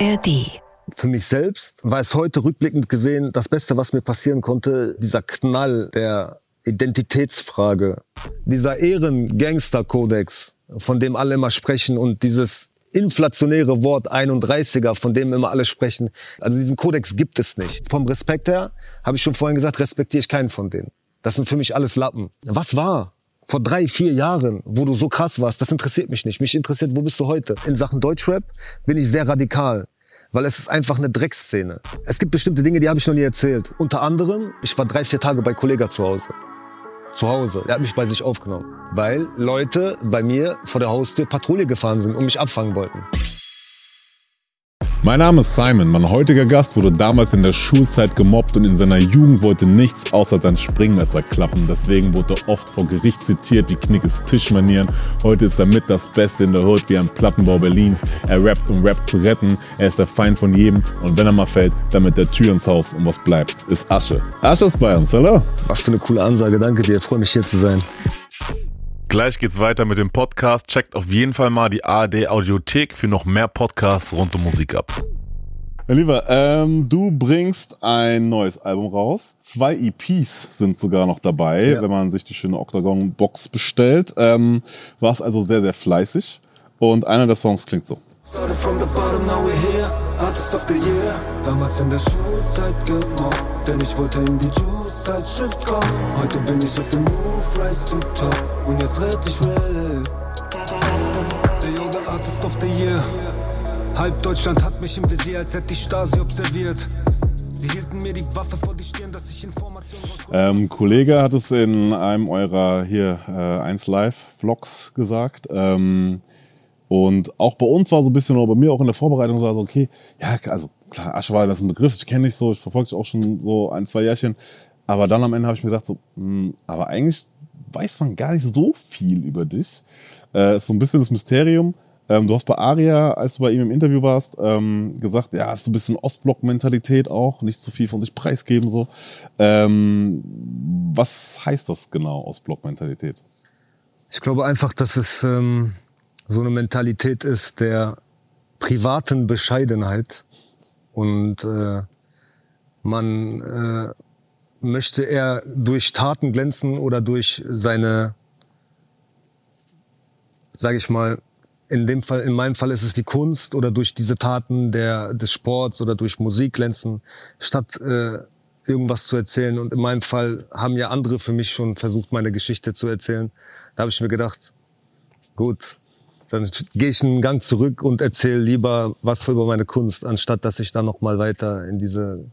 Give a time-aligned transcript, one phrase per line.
[0.00, 0.60] ARD.
[0.92, 5.22] Für mich selbst war es heute rückblickend gesehen das Beste, was mir passieren konnte, dieser
[5.22, 8.02] Knall der Identitätsfrage,
[8.44, 15.50] dieser Ehren-Gangster-Kodex, von dem alle immer sprechen und dieses inflationäre Wort 31er, von dem immer
[15.50, 16.10] alle sprechen.
[16.40, 17.88] Also diesen Kodex gibt es nicht.
[17.88, 18.72] Vom Respekt her,
[19.02, 20.90] habe ich schon vorhin gesagt, respektiere ich keinen von denen.
[21.22, 22.30] Das sind für mich alles Lappen.
[22.44, 23.13] Was war?
[23.46, 26.40] Vor drei, vier Jahren, wo du so krass warst, das interessiert mich nicht.
[26.40, 27.54] Mich interessiert, wo bist du heute?
[27.66, 28.44] In Sachen Deutschrap
[28.86, 29.86] bin ich sehr radikal,
[30.32, 31.80] weil es ist einfach eine Drecksszene.
[32.04, 33.74] Es gibt bestimmte Dinge, die habe ich noch nie erzählt.
[33.78, 36.28] Unter anderem, ich war drei, vier Tage bei Kollega zu Hause.
[37.12, 37.64] Zu Hause.
[37.68, 42.00] Er hat mich bei sich aufgenommen, weil Leute bei mir vor der Haustür Patrouille gefahren
[42.00, 43.04] sind und mich abfangen wollten.
[45.04, 45.88] Mein Name ist Simon.
[45.88, 50.10] Mein heutiger Gast wurde damals in der Schulzeit gemobbt und in seiner Jugend wollte nichts
[50.14, 51.66] außer sein Springmesser klappen.
[51.68, 54.88] Deswegen wurde er oft vor Gericht zitiert wie Knickes Tischmanieren.
[55.22, 58.00] Heute ist er mit das Beste in der Hood wie ein Plattenbau Berlins.
[58.28, 59.58] Er rappt, um Rap zu retten.
[59.76, 62.52] Er ist der Feind von jedem und wenn er mal fällt, dann mit der Tür
[62.52, 64.22] ins Haus und was bleibt, ist Asche.
[64.40, 65.42] Asche ist bei uns, hallo?
[65.66, 66.58] Was für eine coole Ansage.
[66.58, 66.96] Danke dir.
[66.96, 67.82] Ich freue mich hier zu sein.
[69.14, 70.66] Gleich geht's weiter mit dem Podcast.
[70.66, 74.74] Checkt auf jeden Fall mal die ARD Audiothek für noch mehr Podcasts rund um Musik
[74.74, 75.04] ab.
[75.86, 79.36] Lieber, ähm, du bringst ein neues Album raus.
[79.38, 81.80] Zwei EPs sind sogar noch dabei, Ja.
[81.82, 84.12] wenn man sich die schöne Octagon Box bestellt.
[84.16, 84.64] Ähm,
[84.98, 86.40] warst also sehr, sehr fleißig.
[86.80, 87.98] Und einer der Songs klingt so.
[88.28, 89.92] Started from the bottom, now we're here.
[90.18, 91.20] Artist of the year.
[91.44, 92.00] Damals in der
[92.44, 95.90] Schulzeit gemobbt, denn ich wollte in die Juice-Zeitschrift kommen.
[96.18, 98.36] Heute bin ich auf dem Move, rise to top.
[98.66, 100.10] Und jetzt red ich Rap.
[101.62, 103.02] Der junge Artist of the year.
[103.96, 106.76] Halb Deutschland hat mich im Visier, als hätte die Stasi observiert.
[107.52, 111.50] Sie hielten mir die Waffe vor die Stirn, dass ich Informationen Ähm, Kollege hat es
[111.50, 115.46] in einem eurer hier äh, 1 Live Vlogs gesagt.
[115.50, 116.20] Ähm,
[116.88, 119.38] und auch bei uns war so ein bisschen, oder bei mir auch in der Vorbereitung
[119.38, 119.88] so, also okay,
[120.20, 123.04] ja, also klar, Ascheweiler ist ein Begriff, ich kenne dich so, ich verfolge dich auch
[123.04, 124.36] schon so ein, zwei Jährchen.
[124.86, 127.26] Aber dann am Ende habe ich mir gedacht, so, mh, aber eigentlich
[127.72, 129.82] weiß man gar nicht so viel über dich.
[130.34, 131.74] Äh, ist so ein bisschen das Mysterium.
[132.08, 135.46] Ähm, du hast bei Aria, als du bei ihm im Interview warst, ähm, gesagt, ja,
[135.46, 138.86] hast du ein bisschen Ostblock-Mentalität auch, nicht zu viel von sich preisgeben so.
[139.38, 140.22] Ähm,
[140.94, 143.22] was heißt das genau, Ostblock-Mentalität?
[144.10, 145.72] Ich glaube einfach, dass es ähm,
[146.28, 147.98] so eine Mentalität ist der
[148.58, 150.24] privaten Bescheidenheit
[150.92, 151.82] und äh,
[152.82, 153.92] man äh,
[154.60, 158.14] möchte eher durch Taten glänzen oder durch seine,
[160.54, 161.20] sage ich mal,
[161.68, 165.14] in dem Fall, in meinem Fall ist es die Kunst oder durch diese Taten der
[165.14, 167.02] des Sports oder durch Musik glänzen,
[167.38, 168.18] statt äh,
[168.66, 169.58] irgendwas zu erzählen.
[169.58, 173.30] Und in meinem Fall haben ja andere für mich schon versucht, meine Geschichte zu erzählen.
[173.76, 174.52] Da habe ich mir gedacht,
[175.36, 175.78] gut,
[176.34, 180.58] dann gehe ich einen Gang zurück und erzähle lieber was über meine Kunst, anstatt dass
[180.58, 182.24] ich da noch mal weiter in diese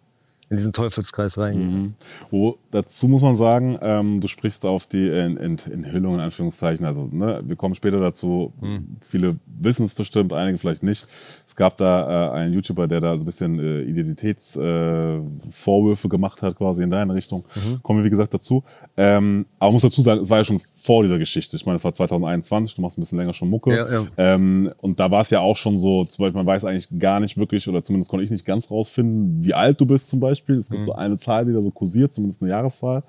[0.50, 1.94] in diesen Teufelskreis reingehe.
[2.30, 6.86] Wo, dazu muss man sagen, ähm, du sprichst auf die Ent Ent Enthüllung in Anführungszeichen.
[6.86, 8.52] Also, ne, wir kommen später dazu.
[9.00, 11.08] Viele wissen es bestimmt, einige vielleicht nicht.
[11.52, 16.42] Es gab da äh, einen YouTuber, der da so ein bisschen äh, Identitätsvorwürfe äh, gemacht
[16.42, 17.44] hat, quasi in deine Richtung.
[17.84, 18.64] Kommen wir, wie gesagt, dazu.
[18.96, 21.58] Ähm, aber muss dazu sagen, es war ja schon vor dieser Geschichte.
[21.58, 23.76] Ich meine, es war 2021, du machst ein bisschen länger schon Mucke.
[23.76, 24.06] Ja, ja.
[24.16, 27.20] Ähm, und da war es ja auch schon so, zum Beispiel, man weiß eigentlich gar
[27.20, 30.56] nicht wirklich, oder zumindest konnte ich nicht ganz rausfinden, wie alt du bist zum Beispiel.
[30.56, 33.04] Es gibt so eine Zahl, die da so kursiert, zumindest eine Jahreszahl.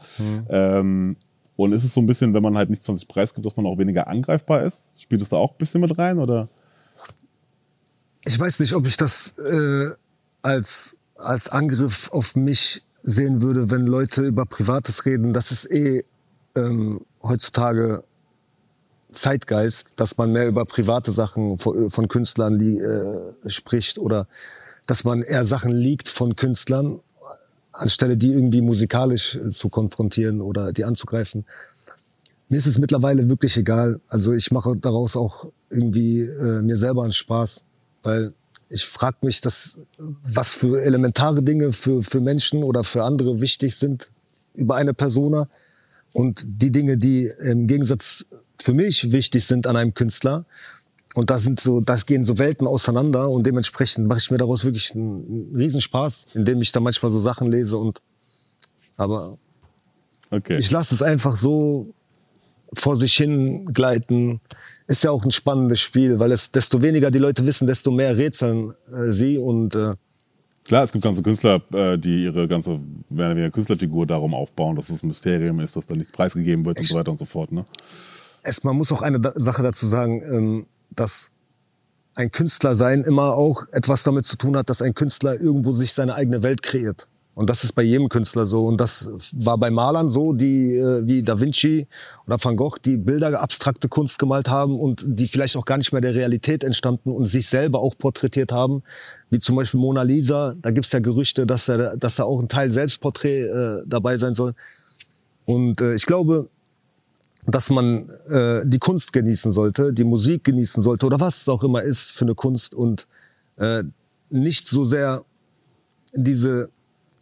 [0.48, 1.14] Ähm,
[1.54, 3.66] und ist es so ein bisschen, wenn man halt nichts von sich preisgibt, dass man
[3.66, 5.00] auch weniger angreifbar ist?
[5.00, 6.48] Spielt es da auch ein bisschen mit rein, oder?
[8.24, 9.90] Ich weiß nicht, ob ich das äh,
[10.42, 15.32] als als Angriff auf mich sehen würde, wenn Leute über Privates reden.
[15.32, 16.04] Das ist eh
[16.54, 18.04] ähm, heutzutage
[19.12, 24.26] Zeitgeist, dass man mehr über private Sachen von, von Künstlern äh, spricht oder
[24.86, 27.00] dass man eher Sachen liegt von Künstlern,
[27.72, 31.44] anstelle die irgendwie musikalisch äh, zu konfrontieren oder die anzugreifen.
[32.48, 34.00] Mir ist es mittlerweile wirklich egal.
[34.08, 37.64] Also ich mache daraus auch irgendwie äh, mir selber einen Spaß,
[38.02, 38.34] weil
[38.68, 43.76] ich frage mich, dass, was für elementare Dinge für, für Menschen oder für andere wichtig
[43.76, 44.10] sind
[44.54, 45.48] über eine Persona
[46.12, 48.24] und die Dinge, die im Gegensatz
[48.60, 50.44] für mich wichtig sind an einem Künstler.
[51.14, 54.64] Und da sind so, das gehen so Welten auseinander und dementsprechend mache ich mir daraus
[54.64, 58.00] wirklich einen, einen Riesenspaß, indem ich da manchmal so Sachen lese und
[58.96, 59.36] aber
[60.32, 60.56] Okay.
[60.56, 61.92] ich lasse es einfach so
[62.74, 64.40] vor sich hin gleiten.
[64.86, 68.16] Ist ja auch ein spannendes Spiel, weil es desto weniger die Leute wissen, desto mehr
[68.16, 69.92] rätseln äh, sie und äh,
[70.64, 72.78] Klar, es gibt ganze Künstler, äh, die ihre ganze
[73.08, 76.64] mehr oder weniger Künstlerfigur darum aufbauen, dass es ein Mysterium ist, dass da nichts preisgegeben
[76.64, 77.50] wird und so weiter und so fort.
[77.50, 77.64] Ne?
[78.42, 81.30] es, man muss auch eine da Sache dazu sagen, ähm, dass
[82.14, 85.94] ein Künstler sein immer auch etwas damit zu tun hat, dass ein Künstler irgendwo sich
[85.94, 87.08] seine eigene Welt kreiert.
[87.34, 88.66] Und das ist bei jedem Künstler so.
[88.66, 91.86] Und das war bei Malern so, die äh, wie Da Vinci
[92.26, 95.92] oder Van Gogh, die Bilder abstrakte Kunst gemalt haben und die vielleicht auch gar nicht
[95.92, 98.82] mehr der Realität entstanden und sich selber auch porträtiert haben.
[99.30, 100.54] Wie zum Beispiel Mona Lisa.
[100.60, 104.34] Da gibt's ja Gerüchte, dass da, dass da auch ein Teil Selbstporträt äh, dabei sein
[104.34, 104.54] soll.
[105.46, 106.50] Und äh, ich glaube,
[107.46, 111.64] dass man äh, die Kunst genießen sollte, die Musik genießen sollte oder was es auch
[111.64, 113.08] immer ist für eine Kunst und
[113.56, 113.82] äh,
[114.30, 115.24] nicht so sehr
[116.14, 116.70] diese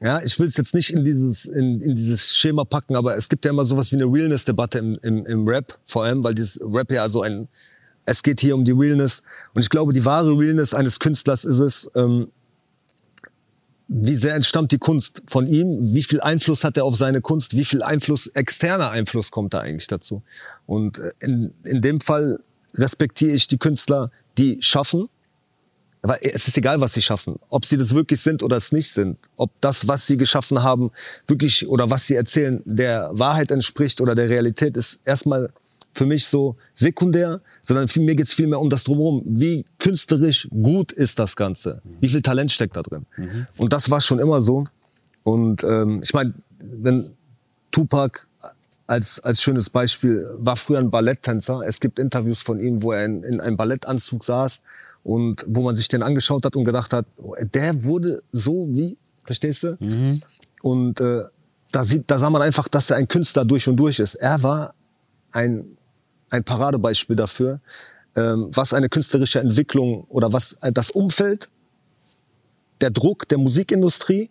[0.01, 3.29] ja, ich will es jetzt nicht in dieses, in, in dieses Schema packen, aber es
[3.29, 6.59] gibt ja immer sowas wie eine Realness-Debatte im, im, im Rap, vor allem, weil dieses
[6.63, 7.49] Rap ja so ein,
[8.07, 9.23] es geht hier um die Realness.
[9.53, 12.29] Und ich glaube, die wahre Realness eines Künstlers ist es, ähm,
[13.89, 17.57] wie sehr entstammt die Kunst von ihm, wie viel Einfluss hat er auf seine Kunst,
[17.57, 20.23] wie viel Einfluss, externer Einfluss kommt da eigentlich dazu.
[20.65, 22.41] Und äh, in, in dem Fall
[22.75, 25.09] respektiere ich die Künstler, die schaffen,
[26.03, 27.37] aber es ist egal, was sie schaffen.
[27.49, 29.19] Ob sie das wirklich sind oder es nicht sind.
[29.37, 30.91] Ob das, was sie geschaffen haben,
[31.27, 35.51] wirklich oder was sie erzählen, der Wahrheit entspricht oder der Realität, ist erstmal
[35.93, 39.23] für mich so sekundär, sondern für mir geht's viel mehr um das Drumherum.
[39.27, 41.83] Wie künstlerisch gut ist das Ganze?
[42.01, 43.07] Wie viel Talent steckt da drin?
[43.17, 43.47] Mhm.
[43.59, 44.67] Und das war schon immer so.
[45.23, 47.13] Und ähm, ich meine, wenn
[47.73, 48.27] Tupac
[48.87, 51.63] als, als schönes Beispiel war früher ein Balletttänzer.
[51.65, 54.63] Es gibt Interviews von ihm, wo er in, in einem Ballettanzug saß
[55.03, 58.99] und wo man sich den angeschaut hat und gedacht hat, oh, der wurde so wie,
[59.25, 59.77] verstehst du?
[59.81, 60.21] Mhm.
[60.63, 61.23] Und äh,
[61.73, 64.15] da, sieht, da sah man einfach, dass er ein Künstler durch und durch ist.
[64.17, 64.75] Er war
[65.33, 65.77] ein,
[66.29, 67.61] ein Paradebeispiel dafür,
[68.17, 71.49] ähm, was eine künstlerische Entwicklung oder was äh, das Umfeld,
[72.81, 74.31] der Druck der Musikindustrie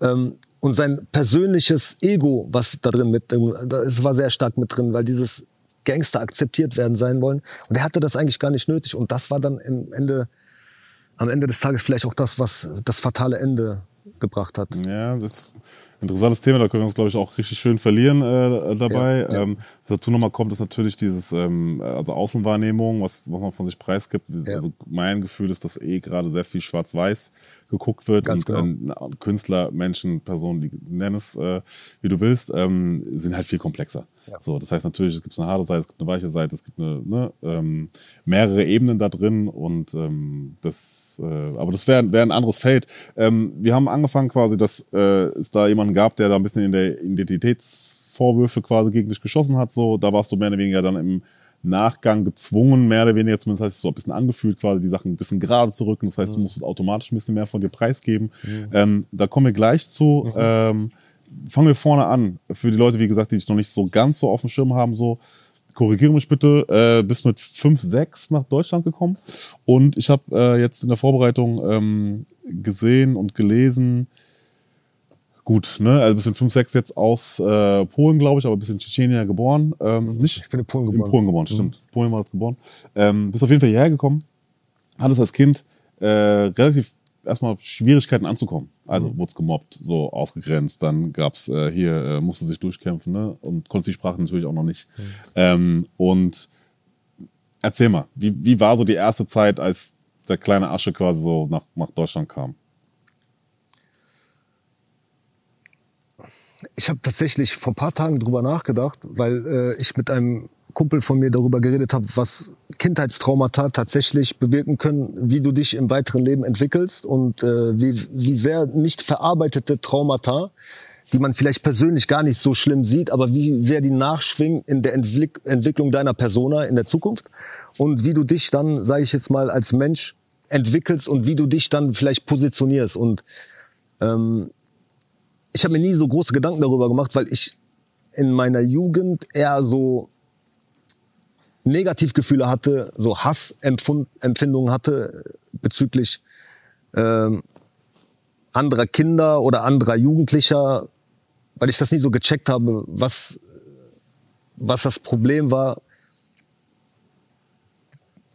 [0.00, 4.92] ähm, und sein persönliches Ego, was da drin mit, es war sehr stark mit drin,
[4.92, 5.44] weil dieses
[5.84, 7.42] Gangster akzeptiert werden sein wollen.
[7.68, 8.94] Und er hatte das eigentlich gar nicht nötig.
[8.94, 10.28] Und das war dann im Ende,
[11.16, 13.82] am Ende des Tages vielleicht auch das, was das fatale Ende
[14.18, 14.68] gebracht hat.
[14.86, 15.52] Ja, das
[16.00, 19.20] interessantes Thema, da können wir uns, glaube ich, auch richtig schön verlieren äh, dabei.
[19.20, 19.42] Ja, ja.
[19.42, 19.56] Ähm,
[19.86, 23.78] was dazu nochmal kommt, ist natürlich dieses, ähm, also Außenwahrnehmung, was, was man von sich
[23.78, 24.26] preisgibt.
[24.28, 24.54] Ja.
[24.54, 27.32] Also mein Gefühl ist, dass eh gerade sehr viel schwarz-weiß
[27.68, 29.10] geguckt wird Ganz und genau.
[29.10, 31.60] äh, Künstler, Menschen, Personen, die nenn es, äh,
[32.00, 34.06] wie du willst, ähm, sind halt viel komplexer.
[34.30, 34.36] Ja.
[34.40, 36.62] So, das heißt natürlich, es gibt eine harte Seite, es gibt eine weiche Seite, es
[36.62, 37.88] gibt eine, ne, ähm,
[38.24, 42.86] mehrere Ebenen da drin und ähm, das, äh, aber das wäre wär ein anderes Feld.
[43.16, 46.64] Ähm, wir haben angefangen quasi, dass äh, es da jemanden gab, der da ein bisschen
[46.64, 49.72] in der Identitätsvorwürfe quasi gegen dich geschossen hat.
[49.72, 51.22] So, da warst du mehr oder weniger dann im
[51.62, 55.12] Nachgang gezwungen, mehr oder weniger zumindest heißt es so ein bisschen angefühlt, quasi die Sachen
[55.12, 56.06] ein bisschen gerade zu rücken.
[56.06, 56.36] Das heißt, mhm.
[56.36, 58.30] du musst automatisch ein bisschen mehr von dir preisgeben.
[58.44, 58.68] Mhm.
[58.72, 60.24] Ähm, da kommen wir gleich zu.
[60.26, 60.32] Mhm.
[60.36, 60.90] Ähm,
[61.48, 62.38] fangen wir vorne an.
[62.52, 64.74] Für die Leute, wie gesagt, die dich noch nicht so ganz so auf dem Schirm
[64.74, 65.18] haben, so
[65.74, 69.16] korrigiere mich bitte, äh, bist mit 5, 6 nach Deutschland gekommen.
[69.64, 74.06] Und ich habe äh, jetzt in der Vorbereitung ähm, gesehen und gelesen,
[75.44, 76.00] gut, ne?
[76.00, 79.26] Also bist in 5, 6 jetzt aus äh, Polen, glaube ich, aber bist in Tschetschenien
[79.26, 79.74] geboren.
[79.80, 80.38] Ähm, nicht?
[80.38, 81.06] Ich bin in Polen geboren.
[81.06, 81.76] In Polen geboren, stimmt.
[81.76, 81.92] Mhm.
[81.92, 82.56] Polen war das geboren.
[82.94, 84.22] Ähm, bist auf jeden Fall hierher gekommen,
[84.98, 85.64] hattest als Kind
[86.00, 86.92] äh, relativ
[87.30, 88.68] erstmal Schwierigkeiten anzukommen.
[88.86, 89.18] Also mhm.
[89.18, 93.36] wurdest gemobbt, so ausgegrenzt, dann gab's äh, hier, äh, musste sich durchkämpfen, ne?
[93.40, 94.88] Und konnte die Sprache natürlich auch noch nicht.
[94.96, 95.04] Mhm.
[95.36, 96.50] Ähm, und
[97.62, 99.96] erzähl mal, wie, wie war so die erste Zeit, als
[100.28, 102.54] der kleine Asche quasi so nach, nach Deutschland kam?
[106.76, 111.18] Ich habe tatsächlich vor paar Tagen drüber nachgedacht, weil äh, ich mit einem Kumpel von
[111.18, 116.44] mir darüber geredet habe, was Kindheitstraumata tatsächlich bewirken können, wie du dich im weiteren Leben
[116.44, 120.50] entwickelst und äh, wie, wie sehr nicht verarbeitete Traumata,
[121.12, 124.80] die man vielleicht persönlich gar nicht so schlimm sieht, aber wie sehr die nachschwingen in
[124.82, 127.30] der Entwick Entwicklung deiner Persona in der Zukunft
[127.76, 130.16] und wie du dich dann, sage ich jetzt mal, als Mensch
[130.48, 132.96] entwickelst und wie du dich dann vielleicht positionierst.
[132.96, 133.24] Und
[134.00, 134.50] ähm,
[135.52, 137.58] ich habe mir nie so große Gedanken darüber gemacht, weil ich
[138.14, 140.09] in meiner Jugend eher so
[141.70, 146.22] Negativgefühle hatte, so Hassempfindungen hatte bezüglich
[146.94, 147.42] ähm,
[148.52, 150.88] anderer Kinder oder anderer Jugendlicher,
[151.56, 153.38] weil ich das nie so gecheckt habe, was,
[154.56, 155.80] was das Problem war.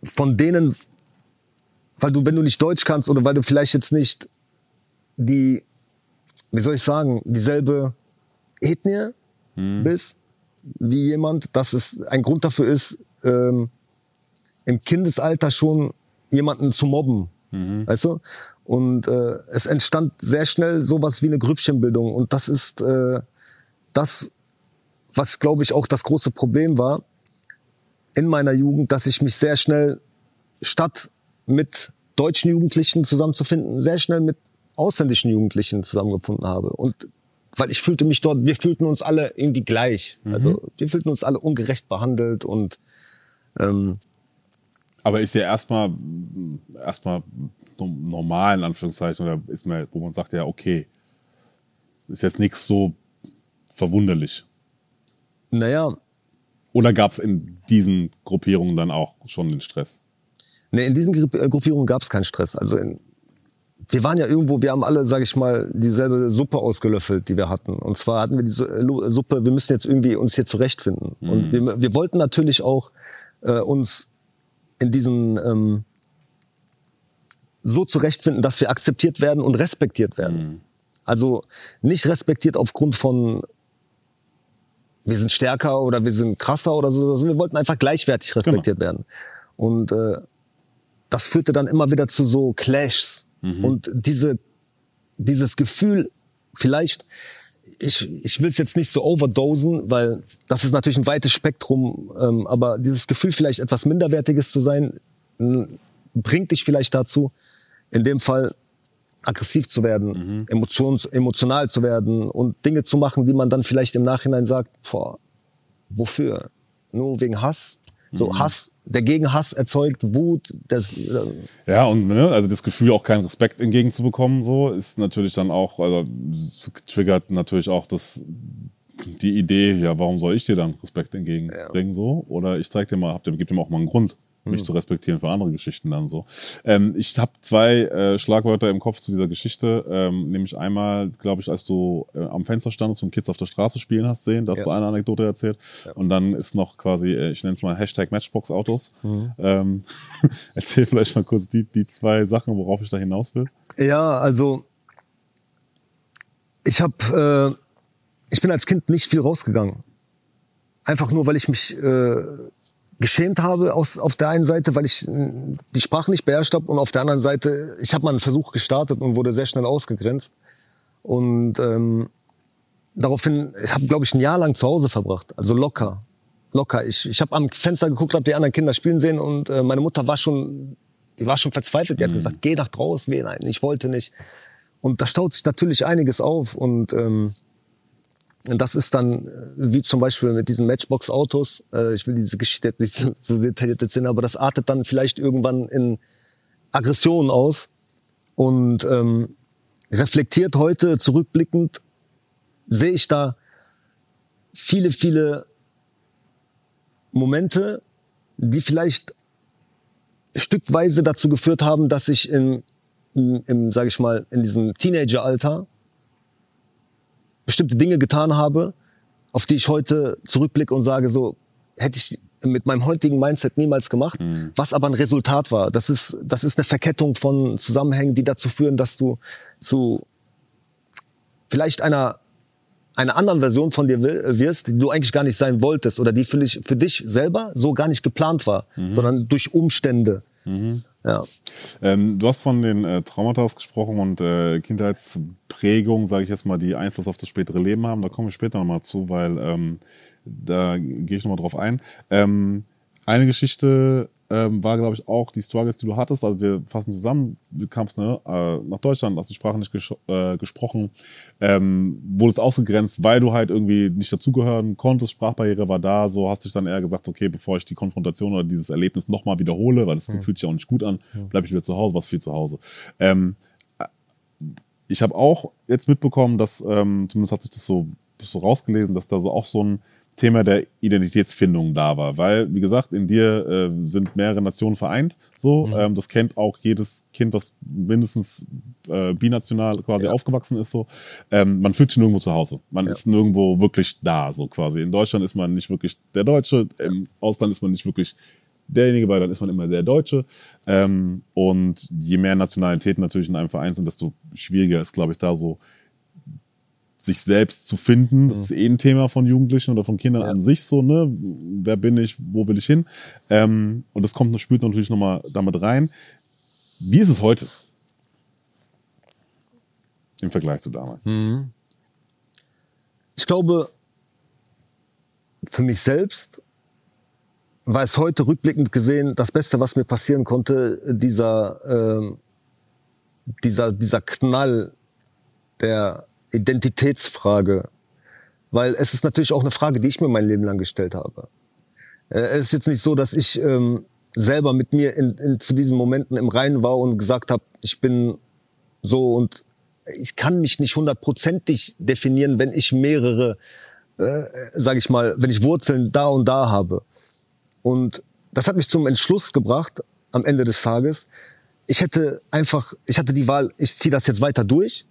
[0.04, 0.76] Von denen,
[2.00, 4.30] weil du, wenn du nicht Deutsch kannst oder weil du vielleicht jetzt nicht
[5.18, 5.64] die,
[6.52, 7.94] wie soll ich sagen, dieselbe
[8.62, 9.10] Ethnie
[9.56, 9.84] mhm.
[9.84, 10.18] bist
[10.80, 13.70] wie jemand, dass es ein Grund dafür ist, ähm,
[14.66, 15.94] im Kindesalter schon
[16.32, 17.30] jemanden zu mobben.
[17.52, 17.88] Mhm.
[17.88, 18.20] Weißt du?
[18.64, 22.14] Und äh, es entstand sehr schnell sowas wie eine Grüppchenbildung.
[22.14, 23.20] Und das ist äh,
[23.94, 24.32] das,
[25.14, 27.04] was, glaube ich, auch das große Problem war
[28.16, 30.00] in meiner Jugend, dass ich mich sehr schnell
[30.62, 31.10] statt
[31.46, 34.38] mit deutschen Jugendlichen zusammenzufinden, sehr schnell mit
[34.76, 36.70] ausländischen Jugendlichen zusammengefunden habe.
[36.70, 37.08] Und
[37.56, 40.20] weil ich fühlte mich dort, wir fühlten uns alle irgendwie gleich.
[40.24, 40.34] Mhm.
[40.34, 42.80] Also wir fühlten uns alle ungerecht behandelt und
[43.60, 43.98] ähm,
[45.04, 45.92] Aber ist ja erstmal
[46.76, 47.24] erstmal
[47.78, 50.88] normal in Anführungszeichen oder ist mir, wo man sagt ja okay,
[52.08, 52.94] ist jetzt nichts so
[53.66, 54.46] verwunderlich.
[55.52, 55.96] naja,
[56.74, 60.04] Oder gab es in diesen Gruppierungen dann auch schon den Stress?
[60.72, 62.56] Nee, in diesen äh, Gruppierungen gab es keinen Stress.
[62.56, 63.00] Also in,
[63.90, 67.48] wir waren ja irgendwo, wir haben alle, sag ich mal, dieselbe Suppe ausgelöffelt, die wir
[67.50, 67.74] hatten.
[67.74, 71.16] Und zwar hatten wir diese äh, Suppe, wir müssen jetzt irgendwie uns hier zurechtfinden.
[71.22, 72.92] Und wir, wir wollten natürlich auch
[73.46, 74.08] äh, uns
[74.80, 75.86] in diesen ähm,
[77.64, 80.62] so zurechtfinden, dass wir akzeptiert werden und respektiert werden.
[81.04, 81.44] Also
[81.82, 83.44] nicht respektiert aufgrund von
[85.06, 88.80] wir sind stärker oder wir sind krasser oder so, sondern wir wollten einfach gleichwertig respektiert
[88.80, 89.06] werden.
[89.56, 90.18] Und äh,
[91.10, 93.28] das führte dann immer wieder zu so Clashs.
[93.62, 94.40] Und diese,
[95.18, 96.10] dieses Gefühl,
[96.56, 97.06] vielleicht,
[97.80, 102.12] ich, ich will es jetzt nicht so overdosen, weil das ist natürlich ein weites Spektrum,
[102.20, 105.00] ähm, aber dieses Gefühl, vielleicht etwas Minderwertiges zu sein,
[106.14, 107.32] bringt dich vielleicht dazu,
[107.92, 108.54] in dem Fall
[109.22, 113.96] aggressiv zu werden, emotions, emotional zu werden und Dinge zu machen, die man dann vielleicht
[113.96, 115.18] im Nachhinein sagt, boah,
[115.90, 116.50] wofür?
[116.92, 117.80] Nur wegen Hass?
[118.12, 121.12] So Hass, der Gegenhass erzeugt Wut, das, äh,
[121.68, 125.80] Ja, und ne, also das Gefühl, auch keinen Respekt entgegenzubekommen, so, ist natürlich dann auch,
[125.80, 126.06] also
[126.86, 128.22] triggert natürlich auch das,
[129.22, 132.26] die Idee, ja, warum soll ich dir dann Respekt entgegenbringen, so?
[132.28, 134.74] Oder ich zeig dir mal, hab dir, gib dir auch mal einen Grund, mich zu
[134.74, 136.26] respektieren für andere Geschichten dann so.
[136.64, 141.42] Ähm, ich habe zwei äh, Schlagwörter im Kopf zu dieser Geschichte, ähm, nämlich einmal, glaube
[141.42, 144.46] ich, als du äh, am Fenster standest und Kids auf der Straße spielen hast sehen,
[144.46, 144.66] da hast Ja.
[144.66, 145.58] du eine Anekdote erzählt.
[145.96, 148.94] Und dann ist noch quasi, äh, ich nenne es mal Hashtag Matchbox-Autos.
[149.40, 149.84] Ähm,
[150.56, 153.46] erzähl vielleicht mal kurz die, die zwei Sachen, worauf ich da hinaus will.
[153.78, 154.64] Ja, also
[156.64, 159.84] ich habe, äh, ich bin als Kind nicht viel rausgegangen.
[160.84, 162.16] Einfach nur, weil ich mich äh,
[163.00, 165.32] geschämt habe aus, auf der einen Seite, weil ich äh,
[165.74, 168.52] die Sprache nicht beherrscht habe und auf der anderen Seite, ich habe mal einen Versuch
[168.52, 170.32] gestartet und wurde sehr schnell ausgegrenzt.
[171.04, 172.10] Und ähm,
[172.96, 175.38] daraufhin, ich habe, glaube ich, ein Jahr lang zu Hause verbracht.
[175.38, 176.02] Also locker.
[176.54, 176.86] Locker.
[176.86, 179.82] Ich, ich habe am Fenster geguckt, habe die anderen Kinder spielen sehen und äh, meine
[179.82, 180.78] Mutter war schon,
[181.20, 182.00] die war schon verzweifelt.
[182.00, 183.14] Die hat gesagt, geh nach draußen.
[183.14, 184.14] Nee, nein, ich wollte nicht.
[184.82, 187.45] Und da staut sich natürlich einiges auf und ähm, und
[188.46, 192.74] das ist dann, äh, wie zum Beispiel mit diesen Matchbox-Autos, äh, ich will diese Geschichte
[192.78, 195.98] nicht so detailliert erzählen, aber das artet dann vielleicht irgendwann in
[196.72, 197.70] Aggressionen aus.
[198.36, 199.36] Und ähm,
[199.92, 201.82] reflektiert heute, zurückblickend,
[202.68, 203.38] sehe ich da
[204.54, 205.46] viele, viele
[207.12, 207.82] Momente,
[208.38, 209.16] die vielleicht
[210.36, 212.64] stückweise dazu geführt haben, dass ich in,
[213.14, 215.66] im, im sage ich mal, in diesem Teenageralter
[217.46, 218.74] bestimmte Dinge getan habe,
[219.32, 221.36] auf die ich heute zurückblicke und sage, so
[221.78, 224.20] hätte ich mit meinem heutigen Mindset niemals gemacht,
[224.56, 225.72] was aber ein Resultat war.
[225.72, 229.18] Das ist, das ist eine Verkettung von Zusammenhängen, die dazu führen, dass du
[229.60, 230.06] zu
[231.50, 232.20] vielleicht einer
[232.96, 236.24] einer anderen Version von dir wirst, die du eigentlich gar nicht sein wolltest oder die
[236.24, 240.24] für dich, für dich selber so gar nicht geplant war, sondern durch Umstände.
[241.06, 241.22] Ja.
[241.84, 246.58] Ähm, du hast von den äh, Traumata gesprochen und äh, Kindheitsprägung, sage ich jetzt mal,
[246.58, 248.02] die Einfluss auf das spätere Leben haben.
[248.02, 249.80] Da komme ich später nochmal zu, weil ähm,
[250.26, 251.80] da gehe ich nochmal drauf ein.
[252.10, 252.66] Ähm,
[253.06, 256.24] eine Geschichte ähm, war, glaube ich, auch die Struggles, die du hattest.
[256.24, 259.94] Also wir fassen zusammen, du kamst ne, äh, nach Deutschland, hast die Sprache nicht ges
[260.08, 260.90] äh, gesprochen,
[261.40, 266.46] ähm, wurdest ausgegrenzt, weil du halt irgendwie nicht dazugehören konntest, Sprachbarriere war da, so hast
[266.46, 269.96] dich dann eher gesagt, okay, bevor ich die Konfrontation oder dieses Erlebnis nochmal wiederhole, weil
[269.96, 272.34] das fühlt sich auch nicht gut an, bleib ich wieder zu Hause, was viel zu
[272.34, 272.58] Hause.
[273.00, 273.36] Ähm,
[274.88, 277.88] ich habe auch jetzt mitbekommen, dass, ähm, zumindest hat sich das so,
[278.22, 279.80] so rausgelesen, dass da so auch so ein
[280.16, 282.18] Thema der Identitätsfindung da war.
[282.18, 285.18] Weil, wie gesagt, in dir äh, sind mehrere Nationen vereint.
[285.38, 288.46] So, ähm, das kennt auch jedes Kind, was mindestens
[288.88, 290.72] äh, binational quasi aufgewachsen ist.
[290.72, 290.88] So,
[291.32, 292.62] ähm, man fühlt sich nirgendwo zu Hause.
[292.72, 294.32] Man ist nirgendwo wirklich da.
[294.32, 294.82] So quasi.
[294.82, 296.68] In Deutschland ist man nicht wirklich der Deutsche.
[296.80, 298.16] Im Ausland ist man nicht wirklich
[298.68, 300.26] derjenige, weil dann ist man immer der Deutsche.
[300.66, 305.18] Ähm, und je mehr Nationalitäten natürlich in einem Verein sind, desto schwieriger ist, glaube ich,
[305.18, 305.60] da so
[307.06, 308.30] sich selbst zu finden.
[308.30, 311.12] Das ist eh ein Thema von Jugendlichen oder von Kindern an sich so, ne?
[311.64, 312.86] Wer bin ich, wo will ich hin?
[313.30, 315.90] Ähm, und das kommt, spielt natürlich nochmal damit rein.
[316.80, 317.48] Wie ist es heute?
[320.22, 321.06] Im Vergleich zu damals.
[323.16, 323.70] Ich glaube,
[325.48, 326.42] für mich selbst
[327.66, 332.18] weiß heute rückblickend gesehen, das Beste, was mir passieren konnte, dieser, ähm,
[333.44, 334.74] dieser, dieser Knall
[335.62, 336.06] der
[336.36, 337.70] Identitätsfrage.
[338.52, 341.28] Weil es ist natürlich auch eine Frage, die ich mir mein Leben lang gestellt habe.
[342.10, 345.54] Äh, es ist jetzt nicht so, dass ich ähm, selber mit mir in, in, zu
[345.54, 348.18] diesen Momenten im Reinen war und gesagt habe, ich bin
[348.82, 349.44] so und
[349.98, 353.38] ich kann mich nicht hundertprozentig definieren, wenn ich mehrere,
[353.98, 354.24] äh,
[354.54, 356.82] sage ich mal, wenn ich Wurzeln da und da habe.
[357.62, 358.02] Und
[358.32, 361.08] das hat mich zum Entschluss gebracht am Ende des Tages.
[361.68, 364.86] Ich hätte einfach, ich hatte die Wahl, ich ziehe das jetzt weiter durch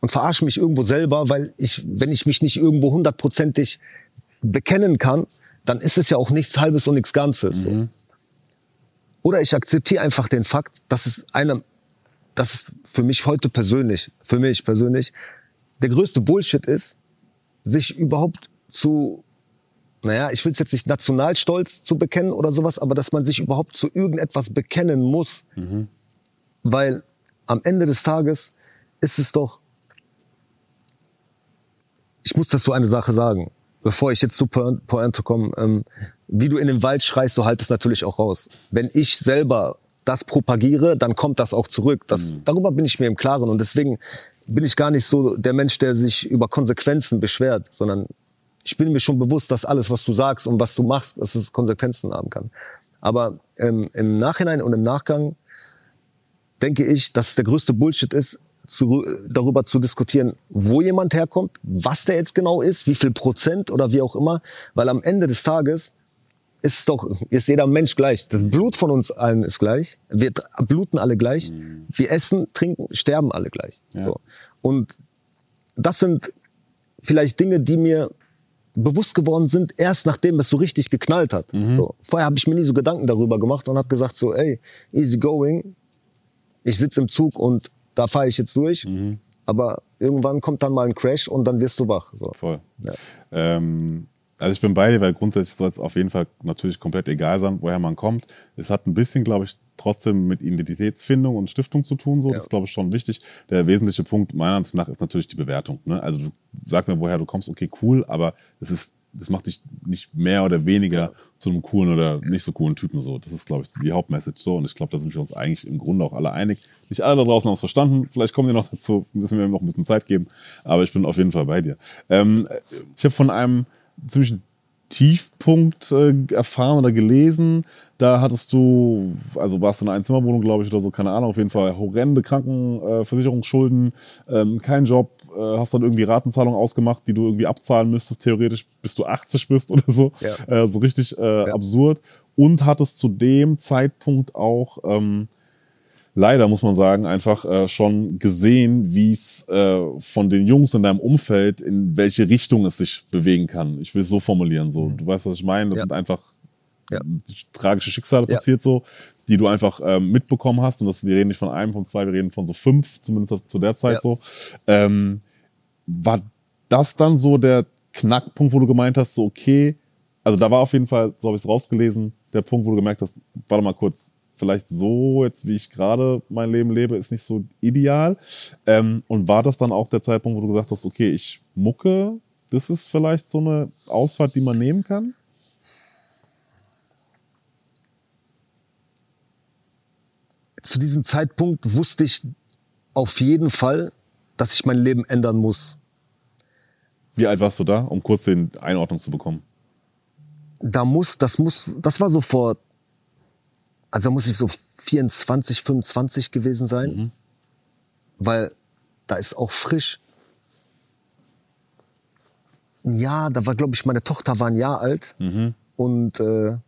[0.00, 3.80] und verarsche mich irgendwo selber, weil ich, wenn ich mich nicht irgendwo hundertprozentig
[4.42, 5.26] bekennen kann,
[5.64, 7.64] dann ist es ja auch nichts Halbes und nichts Ganzes.
[7.66, 7.88] Mhm.
[9.22, 11.64] Oder ich akzeptiere einfach den Fakt, dass es einem,
[12.34, 15.12] dass es für mich heute persönlich, für mich persönlich,
[15.82, 16.96] der größte Bullshit ist,
[17.64, 19.24] sich überhaupt zu
[20.02, 23.40] naja, ich will es jetzt nicht Nationalstolz zu bekennen oder sowas, aber dass man sich
[23.40, 25.44] überhaupt zu irgendetwas bekennen muss.
[25.56, 25.88] Mhm.
[26.62, 27.02] Weil
[27.46, 28.52] am Ende des Tages
[29.00, 29.60] ist es doch,
[32.28, 33.50] ich muss dazu eine Sache sagen,
[33.82, 35.84] bevor ich jetzt zu Pointe komme, ähm,
[36.26, 38.50] wie du in den Wald schreist, so halt es natürlich auch raus.
[38.70, 42.04] Wenn ich selber das propagiere, dann kommt das auch zurück.
[42.06, 42.44] Das, mhm.
[42.44, 43.98] Darüber bin ich mir im Klaren und deswegen
[44.46, 48.06] bin ich gar nicht so der Mensch, der sich über Konsequenzen beschwert, sondern
[48.62, 51.34] ich bin mir schon bewusst, dass alles, was du sagst und was du machst, dass
[51.34, 52.50] es Konsequenzen haben kann.
[53.00, 55.34] Aber ähm, im Nachhinein und im Nachgang
[56.60, 61.52] denke ich, dass es der größte Bullshit ist, zu, darüber zu diskutieren, wo jemand herkommt,
[61.62, 64.42] was der jetzt genau ist, wie viel Prozent oder wie auch immer,
[64.74, 65.94] weil am Ende des Tages
[66.60, 68.28] ist doch, ist jeder Mensch gleich.
[68.28, 69.98] Das Blut von uns allen ist gleich.
[70.08, 70.32] Wir
[70.66, 71.50] bluten alle gleich.
[71.50, 71.86] Mhm.
[71.88, 73.80] Wir essen, trinken, sterben alle gleich.
[73.94, 74.04] Ja.
[74.04, 74.20] So.
[74.60, 74.98] Und
[75.76, 76.32] das sind
[77.02, 78.10] vielleicht Dinge, die mir
[78.74, 81.52] bewusst geworden sind, erst nachdem es so richtig geknallt hat.
[81.54, 81.76] Mhm.
[81.76, 81.94] So.
[82.02, 84.60] Vorher habe ich mir nie so Gedanken darüber gemacht und habe gesagt so, ey,
[84.92, 85.74] easy going.
[86.64, 88.86] Ich sitze im Zug und da fahre ich jetzt durch.
[88.86, 89.18] Mhm.
[89.44, 92.12] Aber irgendwann kommt dann mal ein Crash und dann wirst du wach.
[92.14, 92.32] So.
[92.32, 92.60] Voll.
[92.78, 92.92] Ja.
[93.32, 94.06] Ähm,
[94.38, 97.40] also ich bin bei dir, weil grundsätzlich soll es auf jeden Fall natürlich komplett egal
[97.40, 98.26] sein, woher man kommt.
[98.56, 102.22] Es hat ein bisschen, glaube ich, trotzdem mit Identitätsfindung und Stiftung zu tun.
[102.22, 102.34] So, ja.
[102.34, 103.20] das ist glaube ich schon wichtig.
[103.50, 105.80] Der wesentliche Punkt meiner Ansicht nach ist natürlich die Bewertung.
[105.84, 106.00] Ne?
[106.00, 106.30] Also du
[106.64, 110.44] sag mir, woher du kommst, okay, cool, aber es ist das macht dich nicht mehr
[110.44, 113.18] oder weniger zu einem coolen oder nicht so coolen Typen so.
[113.18, 114.56] Das ist, glaube ich, die Hauptmessage so.
[114.56, 116.58] Und ich glaube, da sind wir uns eigentlich im Grunde auch alle einig.
[116.88, 118.08] Nicht alle da draußen haben es verstanden.
[118.10, 120.26] Vielleicht kommen wir noch dazu, müssen wir noch ein bisschen Zeit geben.
[120.64, 121.76] Aber ich bin auf jeden Fall bei dir.
[122.08, 122.48] Ähm,
[122.96, 123.66] ich habe von einem
[124.06, 124.42] ziemlichen
[124.88, 127.64] Tiefpunkt äh, erfahren oder gelesen.
[127.98, 131.30] Da hattest du, also warst du in einer Einzimmerwohnung, glaube ich, oder so, keine Ahnung,
[131.30, 133.92] auf jeden Fall horrende Krankenversicherungsschulden,
[134.28, 138.22] äh, ähm, kein Job, äh, hast dann irgendwie Ratenzahlungen ausgemacht, die du irgendwie abzahlen müsstest,
[138.22, 140.12] theoretisch, bis du 80 bist oder so.
[140.20, 140.64] Ja.
[140.64, 141.54] Äh, so richtig äh, ja.
[141.54, 142.00] absurd.
[142.36, 145.28] Und hattest zu dem Zeitpunkt auch ähm,
[146.14, 150.82] leider, muss man sagen, einfach äh, schon gesehen, wie es äh, von den Jungs in
[150.82, 153.80] deinem Umfeld, in welche Richtung es sich bewegen kann.
[153.80, 154.70] Ich will es so formulieren.
[154.70, 154.96] So, mhm.
[154.96, 155.70] Du weißt, was ich meine?
[155.70, 155.82] Das ja.
[155.84, 156.20] sind einfach
[156.90, 157.00] ja.
[157.52, 158.36] tragische Schicksale ja.
[158.36, 158.82] passiert so,
[159.28, 160.80] die du einfach ähm, mitbekommen hast.
[160.80, 163.48] Und das, wir reden nicht von einem, von zwei, wir reden von so fünf, zumindest
[163.50, 164.18] zu der Zeit so.
[164.66, 165.20] Ähm,
[165.88, 166.20] war
[166.68, 169.76] das dann so der Knackpunkt, wo du gemeint hast, so okay,
[170.22, 172.76] also da war auf jeden Fall, so habe ich es rausgelesen, der Punkt, wo du
[172.76, 173.16] gemerkt hast,
[173.48, 177.42] warte mal kurz, vielleicht so, jetzt wie ich gerade mein Leben lebe, ist nicht so
[177.60, 178.16] ideal.
[178.66, 182.20] Ähm, und war das dann auch der Zeitpunkt, wo du gesagt hast, okay, ich mucke,
[182.50, 185.14] das ist vielleicht so eine Ausfahrt, die man nehmen kann?
[190.62, 192.22] Zu diesem Zeitpunkt wusste ich
[192.92, 193.92] auf jeden Fall,
[194.36, 195.77] dass ich mein Leben ändern muss.
[197.18, 199.42] Wie alt warst du da, um kurz den Einordnung zu bekommen?
[200.60, 202.56] Da muss, das muss, das war so vor
[203.90, 207.10] also muss ich so 24, 25 gewesen sein, mhm.
[208.18, 208.52] weil
[209.06, 210.00] da ist auch frisch.
[212.84, 215.54] Ja, da war, glaube ich, meine Tochter war ein Jahr alt mhm.
[215.76, 216.58] und äh,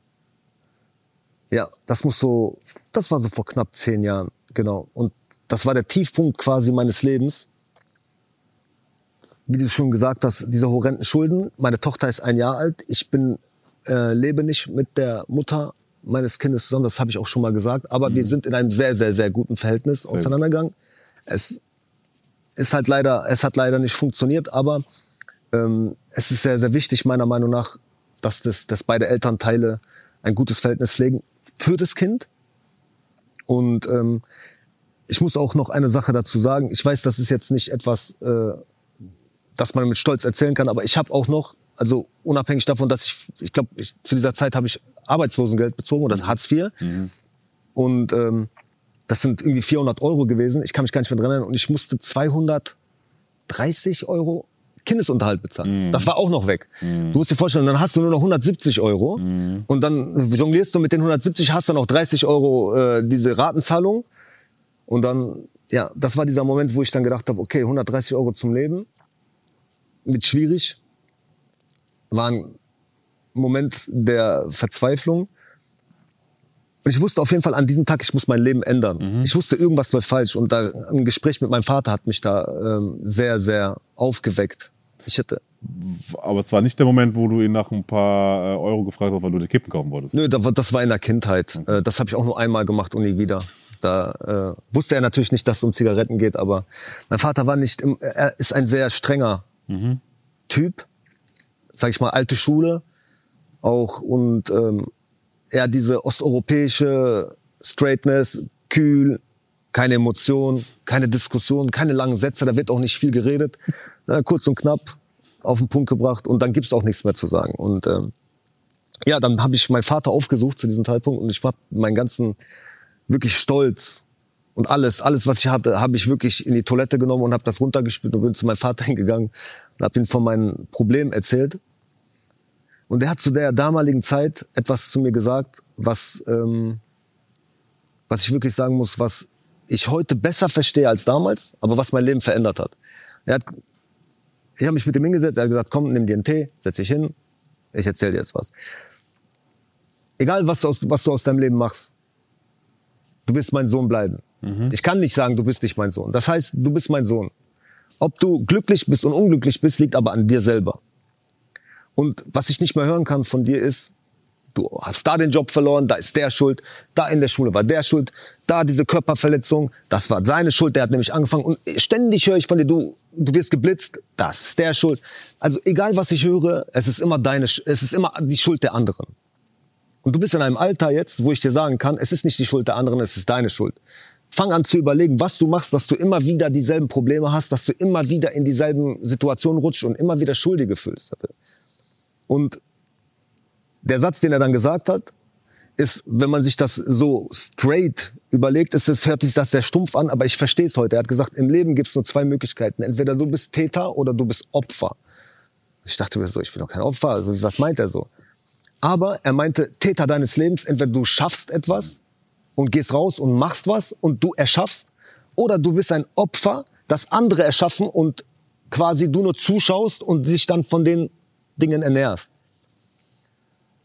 [1.51, 2.59] ja, das muss so,
[2.93, 4.89] das war so vor knapp zehn Jahren, genau.
[4.95, 5.13] Und
[5.49, 7.49] das war der Tiefpunkt quasi meines Lebens.
[9.53, 11.51] Wie du schon gesagt hast, diese horrenden Schulden.
[11.57, 12.85] Meine Tochter ist ein Jahr alt.
[12.87, 13.39] Ich bin
[13.87, 17.53] äh, lebe nicht mit der Mutter meines Kindes zusammen, das habe ich auch schon mal
[17.53, 18.15] gesagt, aber mhm.
[18.15, 20.75] wir sind in einem sehr, sehr, sehr guten Verhältnis sehr auseinandergegangen.
[21.27, 21.61] Es
[22.55, 24.83] ist halt leider, es hat leider nicht funktioniert, aber
[25.53, 27.77] ähm, es ist sehr, sehr wichtig, meiner Meinung nach,
[28.21, 29.81] dass, das, dass beide Elternteile
[30.23, 31.23] ein gutes Verhältnis pflegen
[31.59, 32.29] für das Kind.
[33.47, 34.23] Und ähm,
[35.09, 36.71] ich muss auch noch eine Sache dazu sagen.
[36.71, 38.53] Ich weiß, das ist jetzt nicht etwas, äh,
[39.61, 43.05] das man mit Stolz erzählen kann, aber ich habe auch noch Also unabhängig davon, dass
[43.07, 46.69] ich, ich glaube, ich, zu dieser Zeit habe ich Arbeitslosengeld bezogen oder Hartz IV.
[47.75, 48.49] Und ähm,
[49.07, 50.63] das sind irgendwie 400 Euro gewesen.
[50.63, 51.49] Ich kann mich gar nicht mehr dran erinnern.
[51.49, 54.47] Und ich musste 230 Euro
[54.85, 55.93] Kindesunterhalt bezahlen.
[55.93, 56.69] Das war auch noch weg.
[57.13, 59.19] Du musst dir vorstellen, dann hast du nur noch 170 Euro
[59.67, 64.05] und dann jonglierst du mit den 170, hast dann noch 30 Euro äh, diese Ratenzahlung
[64.87, 68.33] und dann, ja, das war dieser Moment, wo ich dann gedacht habe, okay, 130 Euro
[68.33, 68.87] zum Leben,
[70.05, 70.79] mit schwierig,
[72.11, 72.55] war ein
[73.35, 75.29] Moment der Verzweiflung.
[76.83, 79.23] Und ich wusste auf jeden Fall an diesem Tag, ich muss mein Leben ändern.
[79.25, 80.35] Ich wusste, irgendwas läuft falsch.
[80.35, 84.73] Und da, ein Gespräch mit meinem Vater hat mich da ähm, sehr, sehr aufgeweckt.
[85.07, 85.41] Ich hätte,
[86.19, 89.13] Aber es war nicht der Moment, wo du ihn nach ein paar äh, Euro gefragt
[89.15, 90.15] hast, weil du die Kippen kaufen wolltest.
[90.15, 91.59] nö, das war in der Kindheit.
[91.67, 93.43] Äh, Das habe ich auch nur einmal gemacht und nie wieder.
[93.83, 96.65] Da äh, wusste er natürlich nicht, dass es um Zigaretten geht, aber
[97.09, 99.45] mein Vater war nicht, im, er ist ein sehr strenger
[100.49, 100.87] Typ,
[101.73, 102.83] sag ich mal, alte Schule
[103.63, 104.87] auch und ähm,
[105.51, 109.21] eher diese osteuropäische Straightness, kühl,
[109.73, 113.59] keine Emotion, keine Diskussion, keine langen Sätze, da wird auch nicht viel geredet,
[114.07, 114.97] äh, kurz und knapp
[115.43, 117.55] auf den Punkt gebracht und dann gibt's auch nichts mehr zu sagen.
[117.55, 118.13] Und ähm,
[119.07, 122.37] ja, dann habe ich meinen Vater aufgesucht zu diesem Zeitpunkt und ich habe meinen ganzen
[123.09, 124.05] wirklich Stolz
[124.55, 127.45] und alles, alles, was ich hatte, habe ich wirklich in die Toilette genommen und habe
[127.45, 129.31] das runtergespült und bin zu meinem Vater hingegangen
[129.79, 131.59] und habe ihm von meinen Problemen erzählt.
[132.89, 136.81] Und er hat zu der damaligen Zeit etwas zu mir gesagt, was, ähm,
[138.09, 139.29] was ich wirklich sagen muss, was
[139.69, 142.77] ich heute besser verstehe als damals, aber was mein Leben verändert hat.
[143.27, 143.45] Er hat
[144.61, 146.77] ich habe mich mit ihm hingesetzt, er hat gesagt, komm, nimm dir einen Tee, setz
[146.77, 147.15] dich hin,
[147.73, 148.53] ich erzähle dir jetzt was.
[150.19, 151.95] Egal, was du, aus, was du aus deinem Leben machst,
[153.25, 154.19] du wirst mein Sohn bleiben.
[154.73, 156.13] Ich kann nicht sagen, du bist nicht mein Sohn.
[156.13, 157.31] Das heißt, du bist mein Sohn.
[157.99, 160.81] Ob du glücklich bist und unglücklich bist, liegt aber an dir selber.
[161.95, 163.93] Und was ich nicht mehr hören kann von dir ist,
[164.55, 166.63] du hast da den Job verloren, da ist der schuld,
[166.95, 168.13] da in der Schule war der schuld,
[168.47, 172.47] da diese Körperverletzung, das war seine Schuld, der hat nämlich angefangen und ständig höre ich
[172.47, 175.03] von dir, du, du wirst geblitzt, das ist der schuld.
[175.39, 178.75] Also egal was ich höre, es ist immer deine, es ist immer die Schuld der
[178.75, 179.07] anderen.
[180.03, 182.39] Und du bist in einem Alter jetzt, wo ich dir sagen kann, es ist nicht
[182.39, 183.75] die Schuld der anderen, es ist deine Schuld.
[184.31, 187.65] Fang an zu überlegen, was du machst, dass du immer wieder dieselben Probleme hast, dass
[187.65, 191.15] du immer wieder in dieselben Situationen rutscht und immer wieder Schuldige fühlst.
[192.29, 192.61] Und
[193.83, 195.13] der Satz, den er dann gesagt hat,
[195.77, 199.97] ist, wenn man sich das so straight überlegt, ist es, hört sich das sehr stumpf
[199.97, 200.97] an, aber ich verstehe es heute.
[200.97, 202.83] Er hat gesagt, im Leben gibt es nur zwei Möglichkeiten.
[202.83, 204.97] Entweder du bist Täter oder du bist Opfer.
[205.85, 207.09] Ich dachte mir so, ich bin doch kein Opfer.
[207.09, 208.09] Also was meint er so?
[208.81, 212.01] Aber er meinte, Täter deines Lebens, entweder du schaffst etwas
[212.55, 214.87] und gehst raus und machst was und du erschaffst,
[215.35, 218.25] oder du bist ein Opfer, das andere erschaffen und
[218.71, 221.11] quasi du nur zuschaust und dich dann von den
[221.57, 222.31] Dingen ernährst.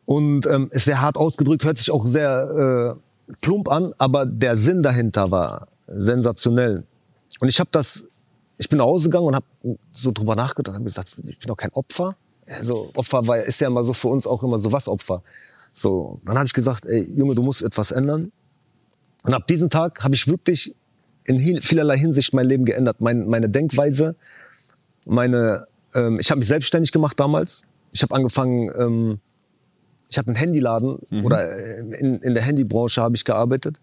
[0.06, 2.98] Und ähm, ist sehr hart ausgedrückt, hört sich auch sehr
[3.28, 6.84] äh, plump an, aber der Sinn dahinter war sensationell.
[7.40, 8.06] Und ich habe das,
[8.58, 9.46] ich bin nach Hause gegangen und habe
[9.94, 12.16] so drüber nachgedacht, habe gesagt, ich bin doch kein Opfer.
[12.48, 15.24] Also Opfer war, ist ja immer so für uns auch immer so was Opfer.
[15.74, 18.32] So, dann habe ich gesagt, ey Junge, du musst etwas ändern.
[19.26, 20.76] Und ab diesem Tag habe ich wirklich
[21.26, 24.16] in vielerlei Hinsicht mein Leben geändert, mein, meine Denkweise,
[25.06, 27.64] meine, ähm, ich habe mich selbstständig gemacht damals.
[27.92, 29.20] Ich habe angefangen, ähm,
[30.10, 33.80] ich hatte einen Handyladen oder äh, in, in der Handybranche habe ich gearbeitet.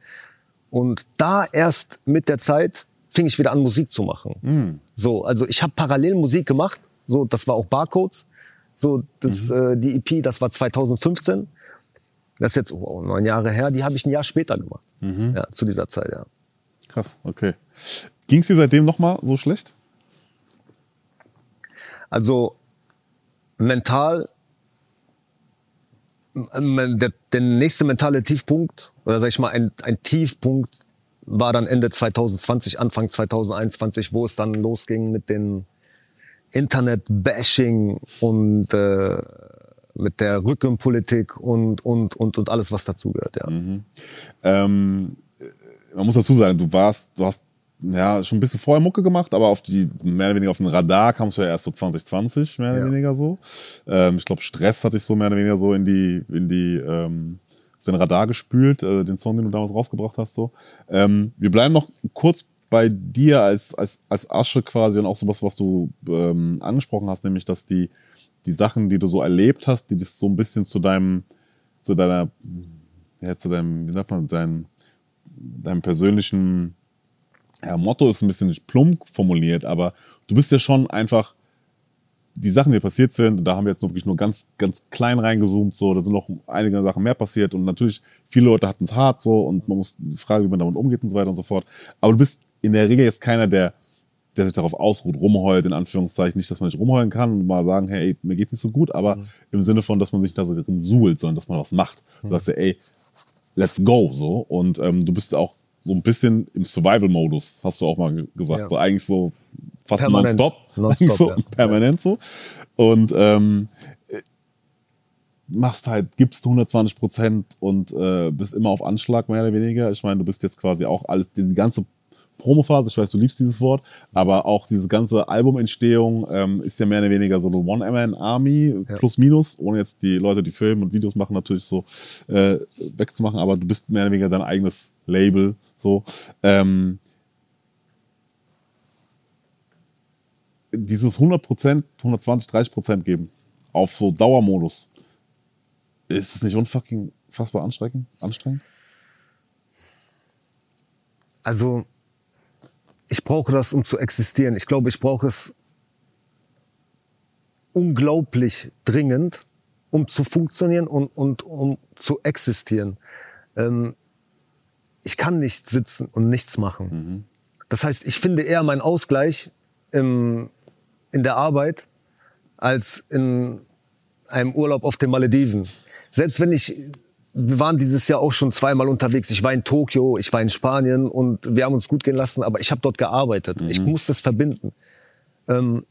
[0.71, 4.37] Und da erst mit der Zeit fing ich wieder an, Musik zu machen.
[4.95, 6.81] So, also ich habe parallel Musik gemacht.
[7.07, 8.27] So, das war auch Barcodes.
[8.75, 11.49] So, das, äh, die EP, das war 2015.
[12.43, 13.71] Das ist jetzt oh, neun Jahre her.
[13.71, 14.83] Die habe ich ein Jahr später gemacht.
[15.33, 16.27] Ja, zu dieser Zeit, ja.
[16.89, 17.55] Krass, okay.
[18.27, 19.75] Ging's dir seitdem nochmal so schlecht?
[22.11, 22.57] Also
[23.59, 24.27] mental,
[26.35, 30.85] der, der nächste mentale Tiefpunkt, oder sag ich mal, ein, ein Tiefpunkt
[31.21, 35.65] war dann Ende 2020, Anfang 2021, wo es dann losging mit den
[36.51, 39.23] Internet-Bashing und äh,
[39.95, 43.49] mit der Rückenpolitik und, und, und, und alles, was dazugehört, ja.
[44.43, 45.17] Ähm,
[45.95, 47.43] man muss dazu sagen, du warst, du hast
[47.81, 50.67] ja schon ein bisschen vorher Mucke gemacht, aber auf die mehr oder weniger auf den
[50.69, 52.87] Radar kamst du ja erst so 2020 mehr oder Ja.
[52.87, 53.39] weniger so.
[53.87, 56.77] Ähm, ich glaube, Stress hatte ich so mehr oder weniger so in die in die
[56.77, 57.39] ähm,
[57.77, 60.53] auf den Radar gespült, äh, den Song, den du damals rausgebracht hast so.
[60.89, 65.43] Ähm, wir bleiben noch kurz bei dir als als als Asche quasi und auch sowas,
[65.43, 67.91] was du ähm, angesprochen hast, nämlich dass die
[68.47, 71.25] die Sachen, die du so erlebt hast, die das so ein bisschen zu deinem
[71.81, 72.31] zu deiner
[73.23, 74.67] ja, zu deinem, wie sagt man, deinem,
[75.25, 76.75] deinem persönlichen
[77.65, 79.95] ja, Motto ist ein bisschen nicht plump formuliert, aber
[80.27, 81.35] du bist ja schon einfach
[82.35, 85.77] die Sachen, die passiert sind, da haben wir jetzt wirklich nur ganz, ganz klein reingezoomt,
[85.77, 89.21] so, da sind noch einige Sachen mehr passiert und natürlich, viele Leute hatten es hart
[89.21, 91.65] so und man muss fragen, wie man damit umgeht und so weiter und so fort.
[92.01, 93.75] Aber du bist in der Regel jetzt keiner, der,
[94.37, 96.39] der sich darauf ausruht, rumheult, in Anführungszeichen.
[96.39, 98.95] Nicht, dass man nicht rumheulen kann und mal sagen, hey, mir geht's nicht so gut,
[98.95, 99.27] aber mhm.
[99.53, 102.03] im Sinne von, dass man sich da so drin suhlt, sondern dass man was macht.
[102.23, 102.29] Mhm.
[102.29, 102.77] Du sagst ja, ey,
[103.55, 104.39] let's go, so.
[104.49, 108.61] Und ähm, du bist auch so ein bisschen im Survival-Modus, hast du auch mal gesagt.
[108.61, 108.69] Ja.
[108.69, 109.33] So eigentlich so
[109.85, 110.55] fast nonstop.
[110.77, 111.37] nonstop so, ja.
[111.51, 112.19] Permanent so.
[112.77, 113.69] Und ähm,
[115.49, 119.91] machst halt, gibst 120 Prozent und äh, bist immer auf Anschlag, mehr oder weniger.
[119.91, 121.85] Ich meine, du bist jetzt quasi auch alles, die ganze
[122.43, 126.87] Promophase, ich weiß, du liebst dieses Wort, aber auch diese ganze Albumentstehung ähm, ist ja
[126.87, 128.95] mehr oder weniger so eine One-Man-Army, ja.
[128.97, 131.85] plus minus, ohne jetzt die Leute, die filmen und Videos machen, natürlich so
[132.27, 132.59] äh,
[132.97, 136.03] wegzumachen, aber du bist mehr oder weniger dein eigenes Label, so.
[136.43, 136.99] Ähm,
[140.73, 143.31] dieses 100%, 120, 30% geben
[143.73, 144.89] auf so Dauermodus,
[146.09, 148.07] ist es nicht unfucking fassbar anstrengend?
[148.21, 148.63] anstrengend?
[151.45, 151.85] Also,
[153.13, 154.57] ich brauche das, um zu existieren.
[154.57, 155.55] Ich glaube, ich brauche es
[157.75, 159.45] unglaublich dringend,
[159.91, 162.97] um zu funktionieren und, und um zu existieren.
[163.55, 163.95] Ähm,
[165.03, 166.89] ich kann nicht sitzen und nichts machen.
[166.91, 167.25] Mhm.
[167.69, 169.51] Das heißt, ich finde eher meinen Ausgleich
[169.91, 170.49] im,
[171.11, 171.87] in der Arbeit
[172.57, 173.61] als in
[174.27, 175.69] einem Urlaub auf den Malediven.
[176.09, 176.81] Selbst wenn ich,
[177.35, 179.31] wir waren dieses Jahr auch schon zweimal unterwegs.
[179.31, 182.43] Ich war in Tokio, ich war in Spanien und wir haben uns gut gehen lassen,
[182.43, 183.61] aber ich habe dort gearbeitet.
[183.61, 183.71] Mhm.
[183.71, 184.73] Ich muss das verbinden.
[185.49, 185.85] Ähm,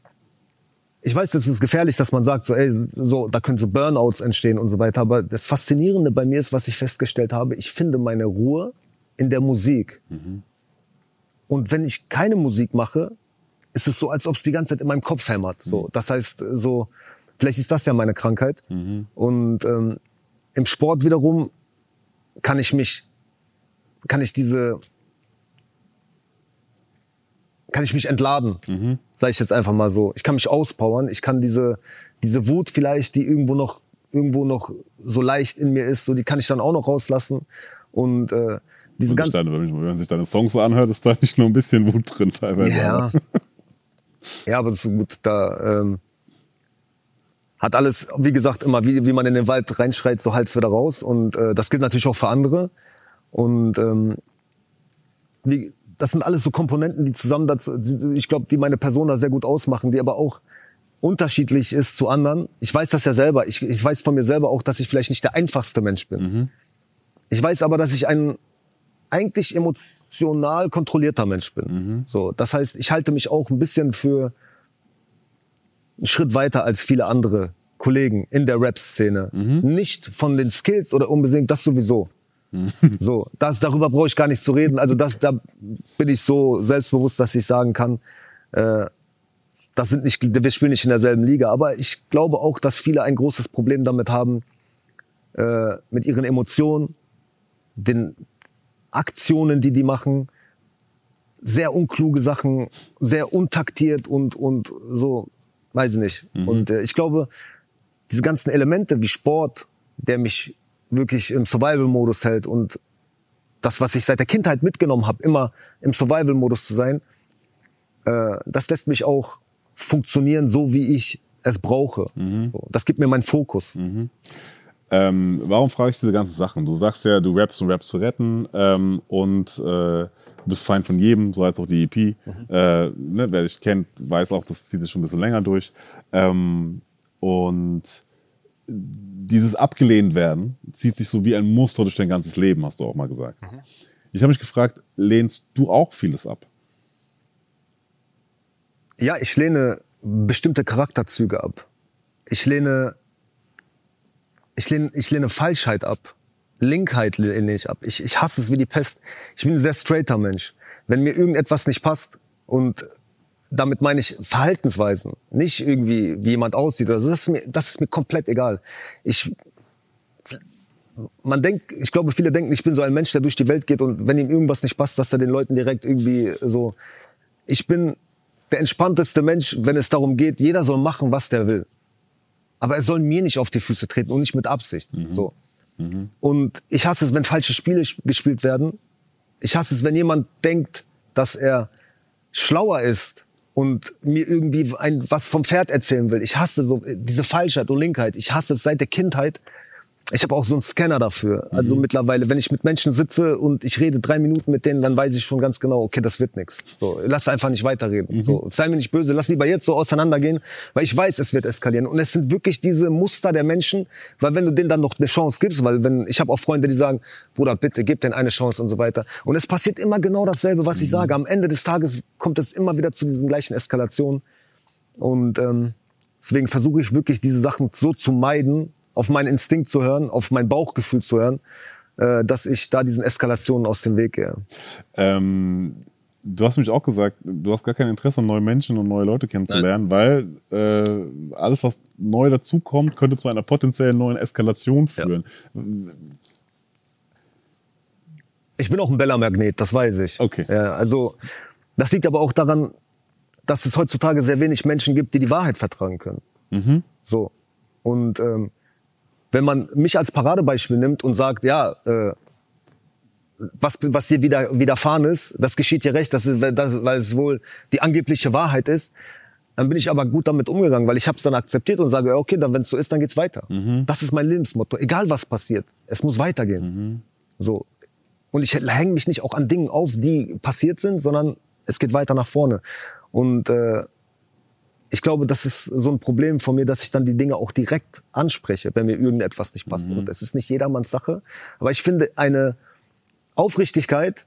[1.00, 4.56] ich weiß, das ist gefährlich, dass man sagt, so, ey, so, da könnte Burnouts entstehen
[4.56, 5.00] und so weiter.
[5.00, 8.72] Aber das Faszinierende bei mir ist, was ich festgestellt habe, ich finde meine Ruhe
[9.16, 10.00] in der Musik.
[10.08, 10.44] Mhm.
[11.48, 13.16] Und wenn ich keine Musik mache,
[13.72, 15.60] ist es so, als ob es die ganze Zeit in meinem Kopf hämmert.
[15.60, 15.88] So, mhm.
[15.90, 16.86] das heißt, so
[17.38, 18.62] vielleicht ist das ja meine Krankheit.
[18.68, 19.08] Mhm.
[19.16, 19.98] Und ähm,
[20.54, 21.50] im Sport wiederum
[22.42, 23.04] kann ich mich,
[24.08, 24.80] kann ich diese,
[27.72, 28.98] kann ich mich entladen, mhm.
[29.16, 30.12] sage ich jetzt einfach mal so.
[30.14, 31.08] Ich kann mich auspowern.
[31.08, 31.78] Ich kann diese,
[32.22, 33.80] diese Wut vielleicht, die irgendwo noch,
[34.12, 34.72] irgendwo noch
[35.04, 37.46] so leicht in mir ist, so die kann ich dann auch noch rauslassen.
[37.92, 38.58] Und äh,
[38.98, 41.92] diese ganze, wenn man sich deine Songs so anhört, ist da nicht nur ein bisschen
[41.92, 42.76] Wut drin teilweise.
[42.76, 43.10] Ja.
[44.46, 45.16] Ja, aber das ist gut.
[45.22, 45.98] Da ähm,
[47.62, 50.66] hat alles, wie gesagt, immer, wie, wie man in den Wald reinschreit, so Hals wieder
[50.66, 51.04] raus.
[51.04, 52.70] Und äh, das gilt natürlich auch für andere.
[53.30, 54.16] Und ähm,
[55.44, 57.78] wie, das sind alles so Komponenten, die zusammen dazu,
[58.14, 60.40] ich glaube, die meine Person da sehr gut ausmachen, die aber auch
[61.00, 62.48] unterschiedlich ist zu anderen.
[62.58, 63.46] Ich weiß das ja selber.
[63.46, 66.20] Ich, ich weiß von mir selber auch, dass ich vielleicht nicht der einfachste Mensch bin.
[66.20, 66.48] Mhm.
[67.30, 68.38] Ich weiß aber, dass ich ein
[69.08, 71.64] eigentlich emotional kontrollierter Mensch bin.
[71.68, 72.02] Mhm.
[72.06, 74.32] So, das heißt, ich halte mich auch ein bisschen für
[76.02, 79.30] einen Schritt weiter als viele andere Kollegen in der Rap-Szene.
[79.32, 79.60] Mhm.
[79.62, 82.08] Nicht von den Skills oder unbedingt, das sowieso.
[82.50, 82.72] Mhm.
[82.98, 84.80] So, das, darüber brauche ich gar nicht zu reden.
[84.80, 85.32] Also das, da
[85.98, 88.00] bin ich so selbstbewusst, dass ich sagen kann,
[88.50, 88.86] äh,
[89.76, 91.50] das sind nicht, wir spielen nicht in derselben Liga.
[91.50, 94.42] Aber ich glaube auch, dass viele ein großes Problem damit haben,
[95.34, 96.94] äh, mit ihren Emotionen,
[97.76, 98.16] den
[98.90, 100.28] Aktionen, die die machen,
[101.40, 102.68] sehr unkluge Sachen,
[103.00, 105.28] sehr untaktiert und und so,
[105.72, 106.26] weiß ich nicht.
[106.34, 106.48] Mhm.
[106.48, 107.28] Und äh, ich glaube,
[108.10, 110.54] diese ganzen Elemente wie Sport, der mich
[110.90, 112.78] wirklich im Survival-Modus hält und
[113.62, 117.00] das, was ich seit der Kindheit mitgenommen habe, immer im Survival-Modus zu sein,
[118.04, 119.40] äh, das lässt mich auch
[119.74, 122.10] funktionieren, so wie ich es brauche.
[122.14, 122.50] Mhm.
[122.52, 123.76] So, das gibt mir meinen Fokus.
[123.76, 124.10] Mhm.
[124.90, 126.66] Ähm, warum frage ich diese ganzen Sachen?
[126.66, 130.06] Du sagst ja, du rappst, um Raps zu retten ähm, und äh,
[130.46, 131.96] bist Feind von jedem, so als auch die EP.
[131.96, 132.46] Mhm.
[132.48, 135.72] Äh, ne, wer dich kennt, weiß auch, das zieht sich schon ein bisschen länger durch.
[136.12, 136.82] Ähm,
[137.20, 137.82] und
[138.66, 142.84] dieses abgelehnt werden zieht sich so wie ein Muster durch dein ganzes Leben, hast du
[142.84, 143.40] auch mal gesagt.
[143.42, 143.60] Mhm.
[144.12, 146.46] Ich habe mich gefragt, lehnst du auch vieles ab?
[148.98, 151.66] Ja, ich lehne bestimmte Charakterzüge ab.
[152.26, 152.96] Ich lehne,
[154.54, 156.14] ich lehne, ich lehne Falschheit ab.
[156.62, 157.78] Linkheit lehne ich ab.
[157.82, 159.00] Ich, ich hasse es wie die Pest.
[159.36, 160.54] Ich bin ein sehr straighter Mensch.
[160.86, 162.84] Wenn mir irgendetwas nicht passt und
[163.50, 167.10] damit meine ich Verhaltensweisen, nicht irgendwie, wie jemand aussieht oder so.
[167.10, 168.60] Das ist mir, das ist mir komplett egal.
[169.04, 169.30] Ich,
[171.22, 173.66] man denkt, ich glaube, viele denken, ich bin so ein Mensch, der durch die Welt
[173.66, 176.74] geht und wenn ihm irgendwas nicht passt, dass er den Leuten direkt irgendwie so,
[177.46, 177.96] ich bin
[178.52, 181.66] der entspannteste Mensch, wenn es darum geht, jeder soll machen, was der will.
[182.58, 184.92] Aber er soll mir nicht auf die Füße treten und nicht mit Absicht.
[184.94, 185.10] Mhm.
[185.10, 185.34] So.
[185.78, 186.10] Mhm.
[186.20, 188.78] Und ich hasse es, wenn falsche Spiele gespielt werden.
[189.40, 191.68] Ich hasse es, wenn jemand denkt, dass er
[192.30, 196.22] schlauer ist und mir irgendwie ein, was vom Pferd erzählen will.
[196.22, 198.16] Ich hasse so äh, diese Falschheit und Linkheit.
[198.16, 199.40] Ich hasse es seit der Kindheit.
[200.10, 201.48] Ich habe auch so einen Scanner dafür.
[201.52, 204.96] Also mittlerweile, wenn ich mit Menschen sitze und ich rede drei Minuten mit denen, dann
[204.96, 206.58] weiß ich schon ganz genau, okay, das wird nix.
[206.78, 208.20] So, lass einfach nicht weiterreden.
[208.20, 210.40] So, sei mir nicht böse, lass lieber jetzt so auseinandergehen,
[210.74, 211.86] weil ich weiß, es wird eskalieren.
[211.86, 213.86] Und es sind wirklich diese Muster der Menschen,
[214.20, 216.68] weil wenn du denen dann noch eine Chance gibst, weil wenn ich habe auch Freunde,
[216.68, 217.00] die sagen,
[217.34, 219.06] Bruder, bitte gib denen eine Chance und so weiter.
[219.24, 221.14] Und es passiert immer genau dasselbe, was ich sage.
[221.14, 224.22] Am Ende des Tages kommt es immer wieder zu diesen gleichen Eskalationen.
[224.98, 225.72] Und ähm,
[226.20, 230.30] deswegen versuche ich wirklich diese Sachen so zu meiden, auf meinen Instinkt zu hören, auf
[230.30, 231.40] mein Bauchgefühl zu hören,
[231.96, 234.34] äh, dass ich da diesen Eskalationen aus dem Weg gehe.
[234.94, 235.76] Ähm,
[236.24, 239.26] du hast mich auch gesagt, du hast gar kein Interesse neue Menschen und neue Leute
[239.26, 245.24] kennenzulernen, weil äh, alles, was neu dazukommt, könnte zu einer potenziellen neuen Eskalation führen.
[248.56, 250.20] Ich bin auch ein Bella-Magnet, das weiß ich.
[250.20, 250.46] Okay.
[250.48, 251.16] Ja, also
[251.76, 252.72] das liegt aber auch daran,
[253.44, 256.22] dass es heutzutage sehr wenig Menschen gibt, die die Wahrheit vertragen können.
[257.02, 257.32] So.
[257.82, 258.52] Und ähm,
[259.32, 262.12] wenn man mich als Paradebeispiel nimmt und sagt, ja, äh,
[263.38, 267.16] was, was dir wieder, widerfahren ist, das geschieht dir recht, das ist, das, weil es
[267.16, 267.40] wohl
[267.72, 268.92] die angebliche Wahrheit ist,
[269.56, 272.16] dann bin ich aber gut damit umgegangen, weil ich habe es dann akzeptiert und sage,
[272.16, 273.42] okay, dann wenn es so ist, dann geht's weiter.
[273.84, 274.78] Das ist mein Lebensmotto.
[274.78, 277.02] Egal was passiert, es muss weitergehen.
[277.38, 277.66] So.
[278.30, 281.92] Und ich hänge mich nicht auch an Dingen auf, die passiert sind, sondern es geht
[281.92, 282.62] weiter nach vorne.
[283.10, 283.84] Und äh,
[284.92, 287.50] ich glaube, das ist so ein Problem von mir, dass ich dann die Dinge auch
[287.50, 289.88] direkt anspreche, wenn mir irgendetwas nicht passt.
[289.88, 291.22] Und es ist nicht jedermanns Sache.
[291.58, 292.56] Aber ich finde eine
[293.34, 294.26] Aufrichtigkeit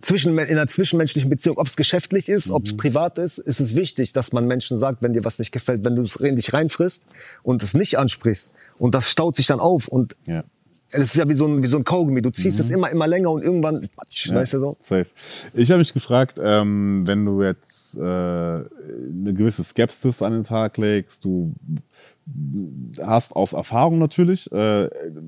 [0.00, 3.76] zwischen, in einer zwischenmenschlichen Beziehung, ob es geschäftlich ist, ob es privat ist, ist es
[3.76, 6.52] wichtig, dass man Menschen sagt, wenn dir was nicht gefällt, wenn du es in dich
[6.52, 7.02] reinfrisst
[7.44, 10.42] und es nicht ansprichst und das staut sich dann auf und Ja.
[10.92, 12.22] Es ist ja wie so ein, wie so ein Kaugummi.
[12.22, 14.76] Du ziehst es immer, immer länger und irgendwann, patsch, Ja, weißt du so?
[14.80, 15.06] Safe.
[15.54, 20.76] Ich habe mich gefragt, ähm, wenn du jetzt äh, eine gewisse Skepsis an den Tag
[20.76, 21.54] legst, du
[23.02, 24.86] hast aus Erfahrung natürlich äh,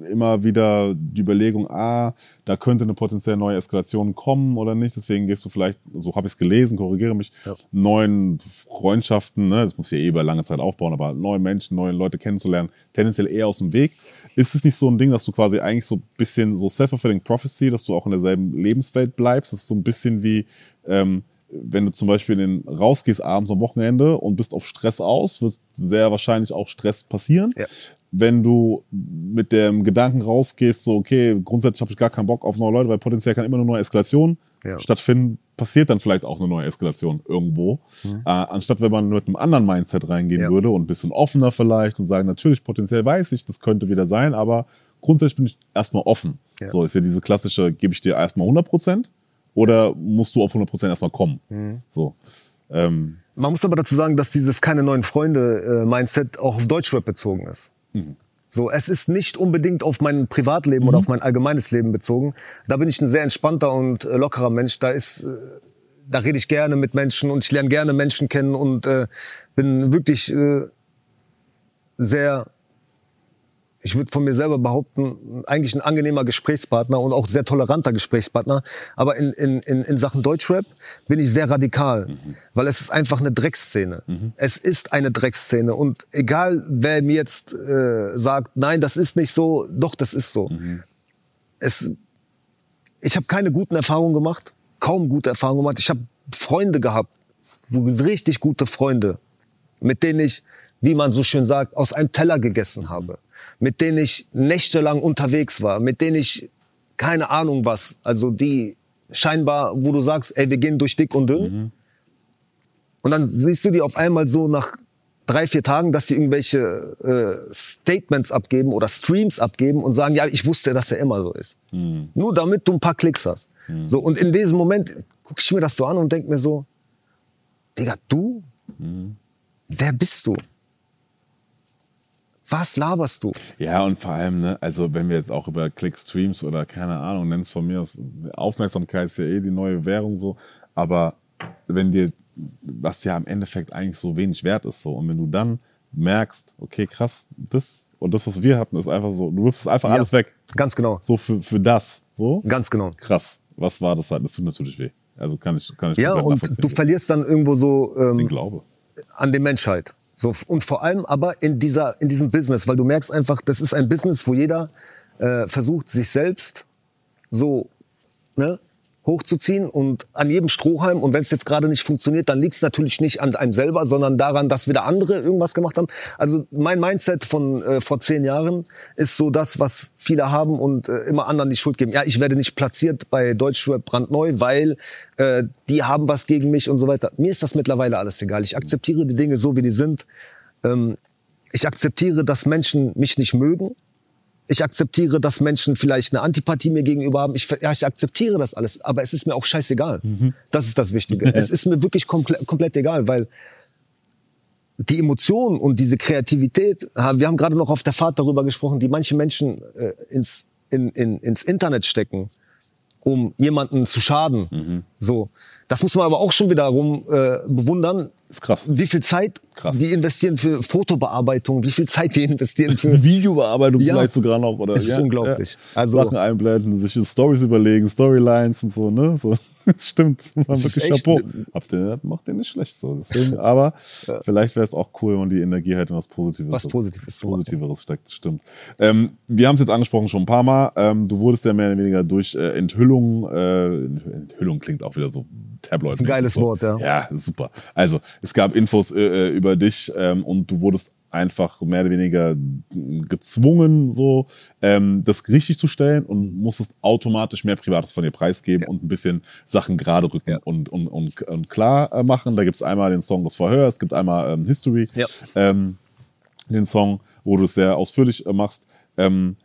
[0.09, 4.97] immer wieder die Überlegung, ah, da könnte eine potenziell neue Eskalation kommen oder nicht.
[4.97, 7.33] Deswegen gehst du vielleicht, so habe ich es gelesen, korrigiere mich,
[7.73, 11.93] neuen Freundschaften, ne, das muss ja eh über lange Zeit aufbauen, aber neue Menschen, neue
[11.93, 13.93] Leute kennenzulernen, tendenziell eher aus dem Weg.
[14.37, 17.21] Ist es nicht so ein Ding, dass du quasi eigentlich so ein bisschen so self-fulfilling
[17.21, 19.53] prophecy, dass du auch in derselben Lebenswelt bleibst?
[19.53, 20.45] Das ist so ein bisschen wie,
[20.87, 21.21] ähm,
[21.51, 25.41] wenn du zum Beispiel in den, rausgehst abends am Wochenende und bist auf Stress aus,
[25.41, 27.51] wird sehr wahrscheinlich auch Stress passieren.
[27.57, 27.67] Ja.
[28.11, 32.59] Wenn du mit dem Gedanken rausgehst, so, okay, grundsätzlich habe ich gar keinen Bock auf
[32.59, 34.79] neue Leute, weil potenziell kann immer eine neue Eskalation Ja.
[34.79, 37.81] stattfinden, passiert dann vielleicht auch eine neue Eskalation irgendwo.
[38.05, 40.45] Äh, anstatt wenn man mit einem anderen Mindset reingehen Mhm.
[40.47, 40.51] Ja.
[40.51, 44.07] würde und ein bisschen offener vielleicht und sagen, natürlich, potenziell weiß ich, das könnte wieder
[44.07, 44.67] sein, aber
[45.01, 46.39] grundsätzlich bin ich erstmal offen.
[46.61, 46.69] Ja.
[46.69, 49.13] So ist ja diese klassische, gebe ich dir erstmal 100 Prozent
[49.55, 51.41] oder musst du auf 100 Prozent erstmal kommen?
[51.51, 51.83] Mhm.
[51.91, 52.15] So.
[52.71, 57.47] Ähm, Man muss aber dazu sagen, dass dieses keine neuen Freunde-Mindset auch auf Deutschrap bezogen
[57.47, 57.71] ist.
[58.55, 62.35] So, es ist nicht unbedingt auf mein Privatleben oder auf mein allgemeines Leben bezogen.
[62.69, 64.79] Da bin ich ein sehr entspannter und äh, lockerer Mensch.
[64.79, 65.35] Da ist, äh,
[66.09, 69.09] da rede ich gerne mit Menschen und ich lerne gerne Menschen kennen und äh,
[69.57, 70.67] bin wirklich äh,
[71.99, 72.47] sehr,
[73.85, 78.63] ich würde von mir selber behaupten, eigentlich ein angenehmer Gesprächspartner und auch sehr toleranter Gesprächspartner.
[78.97, 80.65] Aber in, in, in, in Sachen Deutschrap
[81.07, 82.09] bin ich sehr radikal,
[82.55, 84.03] weil es ist einfach eine Drecksszene.
[84.37, 89.33] Es ist eine Drecksszene und egal wer mir jetzt äh, sagt, nein, das ist nicht
[89.33, 90.49] so, doch, das ist so.
[91.59, 91.91] Es,
[93.03, 95.79] ich habe keine guten Erfahrungen gemacht, kaum gute Erfahrungen gemacht.
[95.79, 96.01] Ich habe
[96.33, 97.11] Freunde gehabt,
[97.71, 99.19] richtig gute Freunde,
[99.81, 100.43] mit denen ich,
[100.85, 103.19] wie man so schön sagt, aus einem Teller gegessen habe,
[103.59, 106.51] mit denen ich nächtelang unterwegs war, mit denen ich
[106.97, 108.77] keine Ahnung was, also die
[109.11, 111.73] scheinbar, wo du sagst, ey, wir gehen durch dick und dünn.
[113.03, 114.77] Und dann siehst du die auf einmal so nach
[115.27, 120.27] drei, vier Tagen, dass sie irgendwelche äh, Statements abgeben oder Streams abgeben und sagen, ja,
[120.27, 121.57] ich wusste, dass er immer so ist.
[122.15, 123.49] Nur damit du ein paar Klicks hast.
[123.87, 124.93] So, und in diesem Moment
[125.23, 126.67] gucke ich mir das so an und denk mir so,
[127.79, 128.43] Digga, du?
[129.69, 130.35] Wer bist du?
[132.49, 133.33] Was laberst du?
[133.59, 137.29] Ja, und vor allem, ne, also wenn wir jetzt auch über Clickstreams oder keine Ahnung,
[137.29, 137.99] nenn's von mir aus,
[138.35, 140.37] Aufmerksamkeit ist ja eh die neue Währung so,
[140.75, 141.15] aber
[141.67, 142.13] wenn dir,
[142.63, 145.59] was ja im Endeffekt eigentlich so wenig wert ist so, und wenn du dann
[145.93, 149.89] merkst, okay, krass, das und das, was wir hatten, ist einfach so, du wirfst einfach
[149.89, 149.95] Ja.
[149.97, 150.99] alles weg, Ganz genau.
[151.01, 152.91] so für, für das, so, Ganz genau.
[152.97, 154.91] krass, was war das halt, das tut natürlich weh.
[155.17, 158.63] Also kann ich, kann ich Ja, und du verlierst dann irgendwo so den ähm, Glaube.
[159.17, 159.95] an die Menschheit.
[160.17, 163.61] So, und vor allem aber in, dieser, in diesem Business, weil du merkst einfach, das
[163.61, 164.71] ist ein Business, wo jeder
[165.19, 166.67] äh, versucht, sich selbst
[167.31, 167.69] so
[168.37, 168.59] ne,
[169.07, 171.03] hochzuziehen und an jedem Strohhalm.
[171.03, 173.87] Und wenn es jetzt gerade nicht funktioniert, dann liegt es natürlich nicht an einem selber,
[173.87, 175.89] sondern daran, dass wieder andere irgendwas gemacht haben.
[176.17, 178.65] Also mein Mindset von äh, vor zehn Jahren
[178.97, 181.93] ist so das, was viele haben und äh, immer anderen die Schuld geben.
[181.93, 184.77] Ja, ich werde nicht platziert bei Deutschrap brandneu, weil
[185.17, 187.13] äh, die haben was gegen mich und so weiter.
[187.17, 188.43] Mir ist das mittlerweile alles egal.
[188.43, 190.07] Ich akzeptiere die Dinge so, wie die sind.
[190.65, 190.97] Ähm,
[191.53, 193.77] ich akzeptiere, dass Menschen mich nicht mögen
[194.47, 197.35] ich akzeptiere, dass Menschen vielleicht eine Antipathie mir gegenüber haben.
[197.35, 200.01] Ich, ja, ich akzeptiere das alles, aber es ist mir auch scheißegal.
[200.03, 200.35] Mhm.
[200.51, 201.35] Das ist das Wichtige.
[201.35, 203.27] es ist mir wirklich komple komplett egal, weil
[204.77, 208.89] die Emotionen und diese Kreativität, wir haben gerade noch auf der Fahrt darüber gesprochen, die
[208.89, 212.31] manche Menschen äh, ins, in, in, ins Internet stecken,
[213.01, 214.49] um jemanden zu schaden.
[214.51, 214.83] Mhm.
[214.99, 215.29] So,
[215.69, 218.11] das muss man aber auch schon wiederum äh, bewundern.
[218.35, 218.69] Ist krass.
[218.69, 219.79] Wie viel Zeit krass.
[219.79, 223.95] die investieren für Fotobearbeitung, wie viel Zeit die investieren für Videobearbeitung ja.
[223.95, 225.53] vielleicht sogar noch oder ist ja, unglaublich.
[225.53, 225.83] Ja.
[225.83, 229.17] Also Sachen einblenden, sich Stories überlegen, Storylines und so, ne?
[229.17, 229.37] So.
[229.75, 230.21] Das stimmt.
[230.35, 231.21] Das war wirklich Chapeau.
[231.53, 232.95] Habt ihr, macht den nicht schlecht so.
[233.11, 233.75] Deswegen, aber
[234.07, 234.21] ja.
[234.23, 237.21] vielleicht wäre es auch cool, wenn man die Energie halt in was Positives, was Positives,
[237.21, 238.11] Positiveres steckt.
[238.11, 238.43] Stimmt.
[238.79, 240.73] Ähm, wir haben es jetzt angesprochen schon ein paar Mal.
[240.77, 245.09] Ähm, du wurdest ja mehr oder weniger durch äh, Enthüllung, äh, Enthüllung klingt auch wieder
[245.09, 245.25] so
[245.63, 245.91] Tabloid.
[245.91, 246.41] Das ist ein geiles so.
[246.43, 246.79] Wort, ja.
[246.79, 247.51] Ja, super.
[247.75, 251.91] Also, es gab Infos äh, äh, über dich ähm, und du wurdest einfach mehr oder
[251.91, 252.37] weniger
[253.09, 254.27] gezwungen, so
[254.61, 258.69] ähm, das richtig zu stellen und musstest automatisch mehr Privates von dir preisgeben ja.
[258.69, 260.41] und ein bisschen Sachen gerade rücken ja.
[260.45, 262.37] und, und, und, und klar äh, machen.
[262.37, 265.07] Da gibt's einmal den Song Das Verhör, es gibt einmal ähm, History, ja.
[265.37, 265.79] ähm,
[266.49, 268.67] den Song, wo du es sehr ausführlich äh, machst.
[268.97, 269.37] Ähm,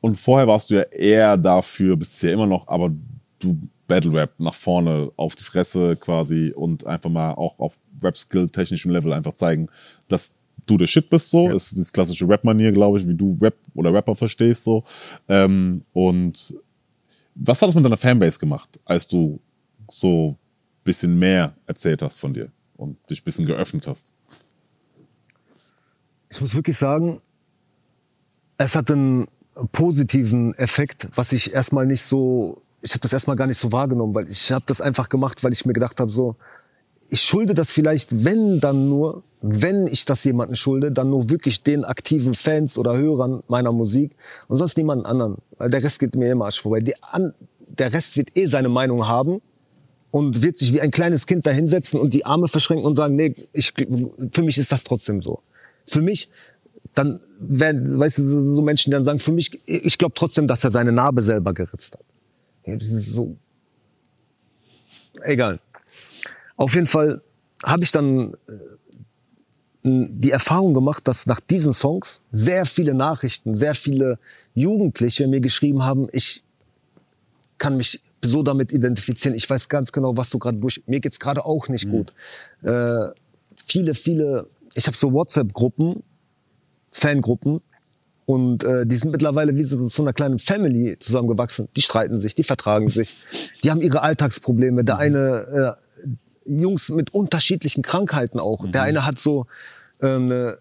[0.00, 2.92] und vorher warst du ja eher dafür, bist ja immer noch, aber
[3.38, 8.90] du Battle Rap nach vorne auf die Fresse quasi und einfach mal auch auf Rap-Skill-technischem
[8.90, 9.68] Level einfach zeigen,
[10.08, 10.34] dass
[10.66, 11.48] du der Shit bist so.
[11.48, 11.54] Ja.
[11.54, 14.84] ist das klassische Rap-Manier, glaube ich, wie du Rap oder Rapper verstehst so.
[15.28, 16.54] Ähm, und
[17.34, 19.40] was hat das mit deiner Fanbase gemacht, als du
[19.88, 20.36] so
[20.84, 24.12] bisschen mehr erzählt hast von dir und dich bisschen geöffnet hast?
[26.30, 27.20] Ich muss wirklich sagen,
[28.58, 29.26] es hat einen
[29.72, 34.14] positiven Effekt, was ich erstmal nicht so ich habe das erstmal gar nicht so wahrgenommen,
[34.14, 36.36] weil ich habe das einfach gemacht, weil ich mir gedacht habe, so,
[37.08, 41.62] ich schulde das vielleicht, wenn dann nur, wenn ich das jemanden schulde, dann nur wirklich
[41.62, 44.12] den aktiven Fans oder Hörern meiner Musik
[44.48, 45.36] und sonst niemanden anderen.
[45.60, 46.80] Der Rest geht mir immer Arsch vorbei.
[46.80, 47.34] Die an,
[47.68, 49.40] der Rest wird eh seine Meinung haben
[50.10, 53.16] und wird sich wie ein kleines Kind da hinsetzen und die Arme verschränken und sagen,
[53.16, 53.74] nee, ich,
[54.32, 55.42] für mich ist das trotzdem so.
[55.84, 56.30] Für mich,
[56.94, 60.64] dann werden, weißt du, so Menschen, die dann sagen, für mich, ich glaube trotzdem, dass
[60.64, 62.80] er seine Narbe selber geritzt hat.
[62.80, 63.36] So.
[65.22, 65.58] Egal.
[66.56, 67.20] Auf jeden Fall
[67.62, 68.52] habe ich dann äh,
[69.86, 74.18] die Erfahrung gemacht, dass nach diesen Songs sehr viele Nachrichten, sehr viele
[74.54, 76.42] Jugendliche mir geschrieben haben, ich
[77.58, 79.34] kann mich so damit identifizieren.
[79.36, 80.82] Ich weiß ganz genau, was du gerade durch.
[80.86, 81.90] Mir geht's gerade auch nicht mhm.
[81.90, 82.12] gut.
[82.62, 83.08] Äh,
[83.64, 84.48] viele, viele.
[84.74, 86.02] Ich habe so WhatsApp-Gruppen,
[86.90, 87.60] Fangruppen,
[88.26, 91.68] und äh, die sind mittlerweile wie so zu einer kleinen Family zusammengewachsen.
[91.76, 93.14] Die streiten sich, die vertragen sich,
[93.62, 94.82] die haben ihre Alltagsprobleme.
[94.82, 95.76] Der eine
[96.44, 98.62] äh, Jungs mit unterschiedlichen Krankheiten auch.
[98.62, 98.72] Mhm.
[98.72, 99.46] Der eine hat so
[100.00, 100.58] äh, eine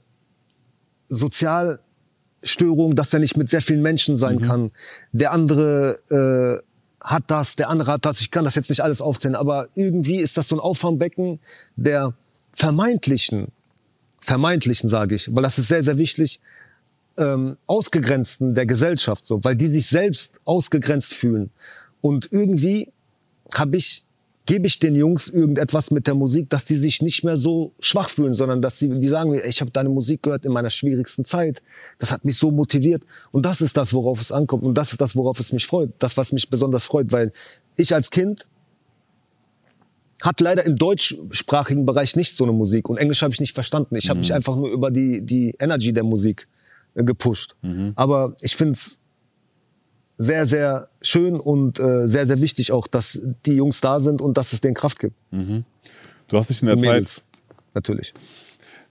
[1.10, 4.42] Sozialstörung, dass er nicht mit sehr vielen Menschen sein mhm.
[4.42, 4.72] kann.
[5.12, 6.66] Der andere äh,
[7.06, 8.22] hat das, der andere hat das.
[8.22, 11.40] Ich kann das jetzt nicht alles aufzählen, aber irgendwie ist das so ein Auffangbecken
[11.76, 12.14] der
[12.54, 13.50] vermeintlichen,
[14.20, 16.40] vermeintlichen sage ich, weil das ist sehr, sehr wichtig,
[17.18, 21.52] ähm, Ausgegrenzten der Gesellschaft, so, weil die sich selbst ausgegrenzt fühlen.
[22.02, 22.92] Und irgendwie
[23.54, 24.05] habe ich
[24.46, 28.10] gebe ich den Jungs irgendetwas mit der Musik, dass die sich nicht mehr so schwach
[28.10, 31.64] fühlen, sondern dass sie die sagen, ich habe deine Musik gehört in meiner schwierigsten Zeit.
[31.98, 35.02] Das hat mich so motiviert und das ist das, worauf es ankommt und das ist
[35.02, 37.32] das, worauf es mich freut, das was mich besonders freut, weil
[37.76, 38.46] ich als Kind
[40.22, 43.96] hat leider im deutschsprachigen Bereich nicht so eine Musik und Englisch habe ich nicht verstanden.
[43.96, 44.36] Ich habe mich mhm.
[44.36, 46.48] einfach nur über die die Energy der Musik
[46.94, 47.56] gepusht.
[47.62, 47.94] Mhm.
[47.96, 49.00] Aber ich finde es
[50.18, 54.38] sehr, sehr schön und äh, sehr, sehr wichtig auch, dass die Jungs da sind und
[54.38, 55.16] dass es denen Kraft gibt.
[55.32, 55.66] Mhm.
[56.28, 57.44] Du hast dich in der Mädels, Zeit
[57.74, 58.14] natürlich.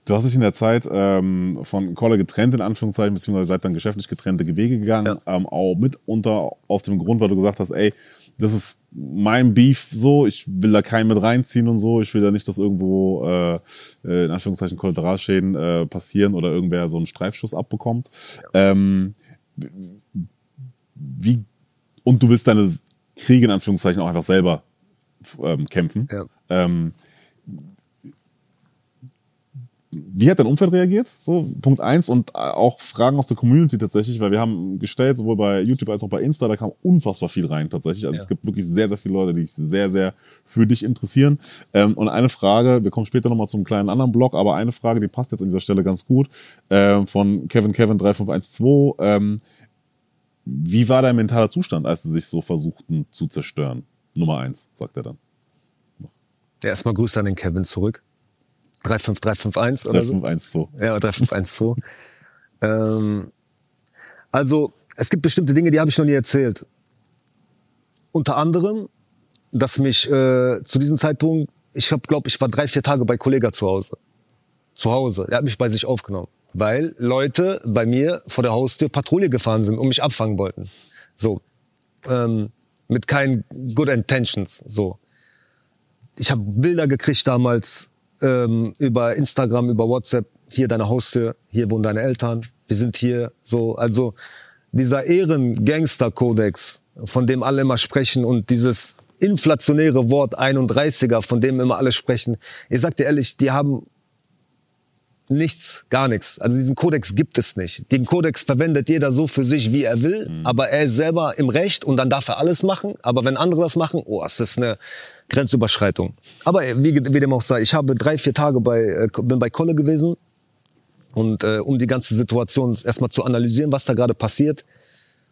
[0.05, 3.73] Du hast dich in der Zeit ähm, von Kolle getrennt, in Anführungszeichen, beziehungsweise seid dann
[3.73, 5.35] geschäftlich getrennte Wege gegangen, ja.
[5.35, 7.91] ähm, auch mitunter aus dem Grund, weil du gesagt hast, ey,
[8.37, 12.21] das ist mein Beef so, ich will da keinen mit reinziehen und so, ich will
[12.21, 13.55] da nicht, dass irgendwo äh,
[14.05, 18.09] äh in Anführungszeichen Kollateralschäden äh, passieren oder irgendwer so einen Streifschuss abbekommt.
[18.53, 18.71] Ja.
[18.71, 19.15] Ähm,
[20.95, 21.43] wie
[22.03, 22.71] und du willst deine
[23.15, 24.63] Kriege in Anführungszeichen auch einfach selber
[25.41, 26.07] ähm, kämpfen.
[26.11, 26.25] Ja.
[26.49, 26.93] Ähm,
[29.91, 31.07] wie hat dein Umfeld reagiert?
[31.07, 35.17] So, Punkt eins und äh, auch Fragen aus der Community tatsächlich, weil wir haben gestellt,
[35.17, 38.05] sowohl bei YouTube als auch bei Insta, da kam unfassbar viel rein tatsächlich.
[38.05, 38.21] Also Ja.
[38.21, 41.39] es gibt wirklich sehr, sehr viele Leute, die sich sehr, sehr für dich interessieren.
[41.73, 44.99] Ähm, und eine Frage, wir kommen später nochmal zum kleinen anderen Blog, aber eine Frage,
[44.99, 46.27] die passt jetzt an dieser Stelle ganz gut,
[46.69, 48.95] ähm, von Kevin Kevin 3512.
[48.99, 49.39] Ähm,
[50.45, 53.83] wie war dein mentaler Zustand, als sie sich so versuchten zu zerstören?
[54.13, 55.17] Nummer eins, sagt er dann.
[56.63, 58.03] Ja, erstmal Grüße an den Kevin zurück.
[58.83, 60.19] 35351 oder so.
[60.19, 60.81] 3512.
[60.81, 61.77] Ja, 3512.
[62.61, 63.31] ähm,
[64.31, 66.65] also, es gibt bestimmte Dinge, die habe ich noch nie erzählt.
[68.11, 68.87] Unter anderem,
[69.51, 73.17] dass mich äh, zu diesem Zeitpunkt, ich habe, glaube ich, war drei, vier Tage bei
[73.17, 73.97] Kollega zu Hause.
[74.75, 75.27] Zu Hause.
[75.29, 76.27] Er hat mich bei sich aufgenommen.
[76.57, 80.69] Weil Leute bei mir vor der Haustür Patrouille gefahren sind und mich abfangen wollten.
[81.13, 81.41] So.
[82.07, 82.49] Ähm,
[82.87, 83.43] mit keinen
[83.73, 84.63] good intentions.
[84.65, 84.97] So.
[86.17, 87.89] Ich habe Bilder gekriegt damals
[88.21, 90.27] ähm, über Instagram, über WhatsApp.
[90.47, 93.33] Hier deine Haustür, hier wohnen deine Eltern, wir sind hier.
[93.43, 94.13] So, also
[94.71, 101.77] dieser Ehren-Gangster-Kodex, von dem alle immer sprechen und dieses inflationäre Wort 31er, von dem immer
[101.77, 102.37] alle sprechen.
[102.69, 103.87] Ich sag dir ehrlich, die haben
[105.29, 106.39] nichts, gar nichts.
[106.39, 107.91] Also diesen Kodex gibt es nicht.
[107.91, 111.49] Den Kodex verwendet jeder so für sich, wie er will, aber er ist selber im
[111.49, 112.95] Recht und dann darf er alles machen.
[113.01, 114.77] Aber wenn andere das machen, oh, es ist eine
[115.29, 116.13] Grenzüberschreitung.
[116.43, 119.49] Aber wie, wie dem auch sei, ich habe drei, vier Tage bei, äh, bin bei
[119.49, 120.15] Kolle gewesen
[121.13, 124.65] und äh, um die ganze Situation erstmal zu analysieren, was da gerade passiert.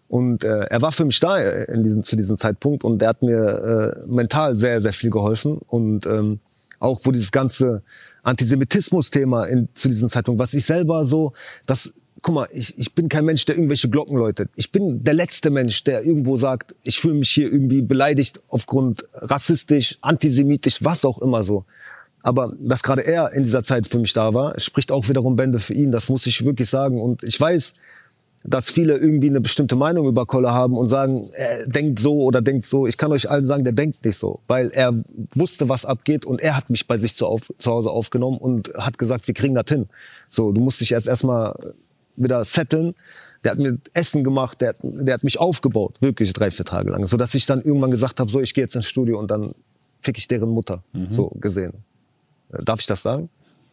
[0.08, 3.10] Und äh, er war für mich da äh, in diesem, zu diesem Zeitpunkt und er
[3.10, 5.58] hat mir äh, mental sehr, sehr viel geholfen.
[5.68, 6.40] Und ähm,
[6.80, 7.82] auch wo dieses ganze
[8.24, 11.34] Antisemitismus-Thema in, zu diesem Zeitpunkt, was ich selber so,
[11.66, 14.50] das, guck mal, ich, ich bin kein Mensch, der irgendwelche Glocken läutet.
[14.56, 19.06] Ich bin der letzte Mensch, der irgendwo sagt, ich fühle mich hier irgendwie beleidigt aufgrund
[19.14, 21.66] rassistisch, antisemitisch, was auch immer so.
[22.24, 25.60] Aber dass gerade er in dieser Zeit für mich da war, spricht auch wiederum Bände
[25.60, 25.92] für ihn.
[25.92, 27.02] Das muss ich wirklich sagen.
[27.02, 27.74] Und ich weiß,
[28.46, 32.42] dass viele irgendwie eine bestimmte Meinung über Kolle haben und sagen, er denkt so oder
[32.42, 32.88] denkt so.
[32.88, 34.94] Ich kann euch allen sagen, der denkt nicht so, weil er
[35.34, 38.74] wusste, was abgeht und er hat mich bei sich zu, auf, zu Hause aufgenommen und
[38.76, 39.88] hat gesagt, wir kriegen das hin.
[40.30, 41.58] So, du musst dich jetzt erstmal
[42.18, 42.96] wieder setteln.
[43.46, 46.92] Der hat mir Essen gemacht, der, hat- der hat mich aufgebaut, wirklich drei, vier Tage
[46.92, 49.32] lang, so dass ich dann irgendwann gesagt habe, so, ich gehe jetzt ins Studio und
[49.32, 49.54] dann
[50.02, 51.74] fick ich deren Mutter, so gesehen.
[52.52, 53.30] Äh, Darf ich das sagen?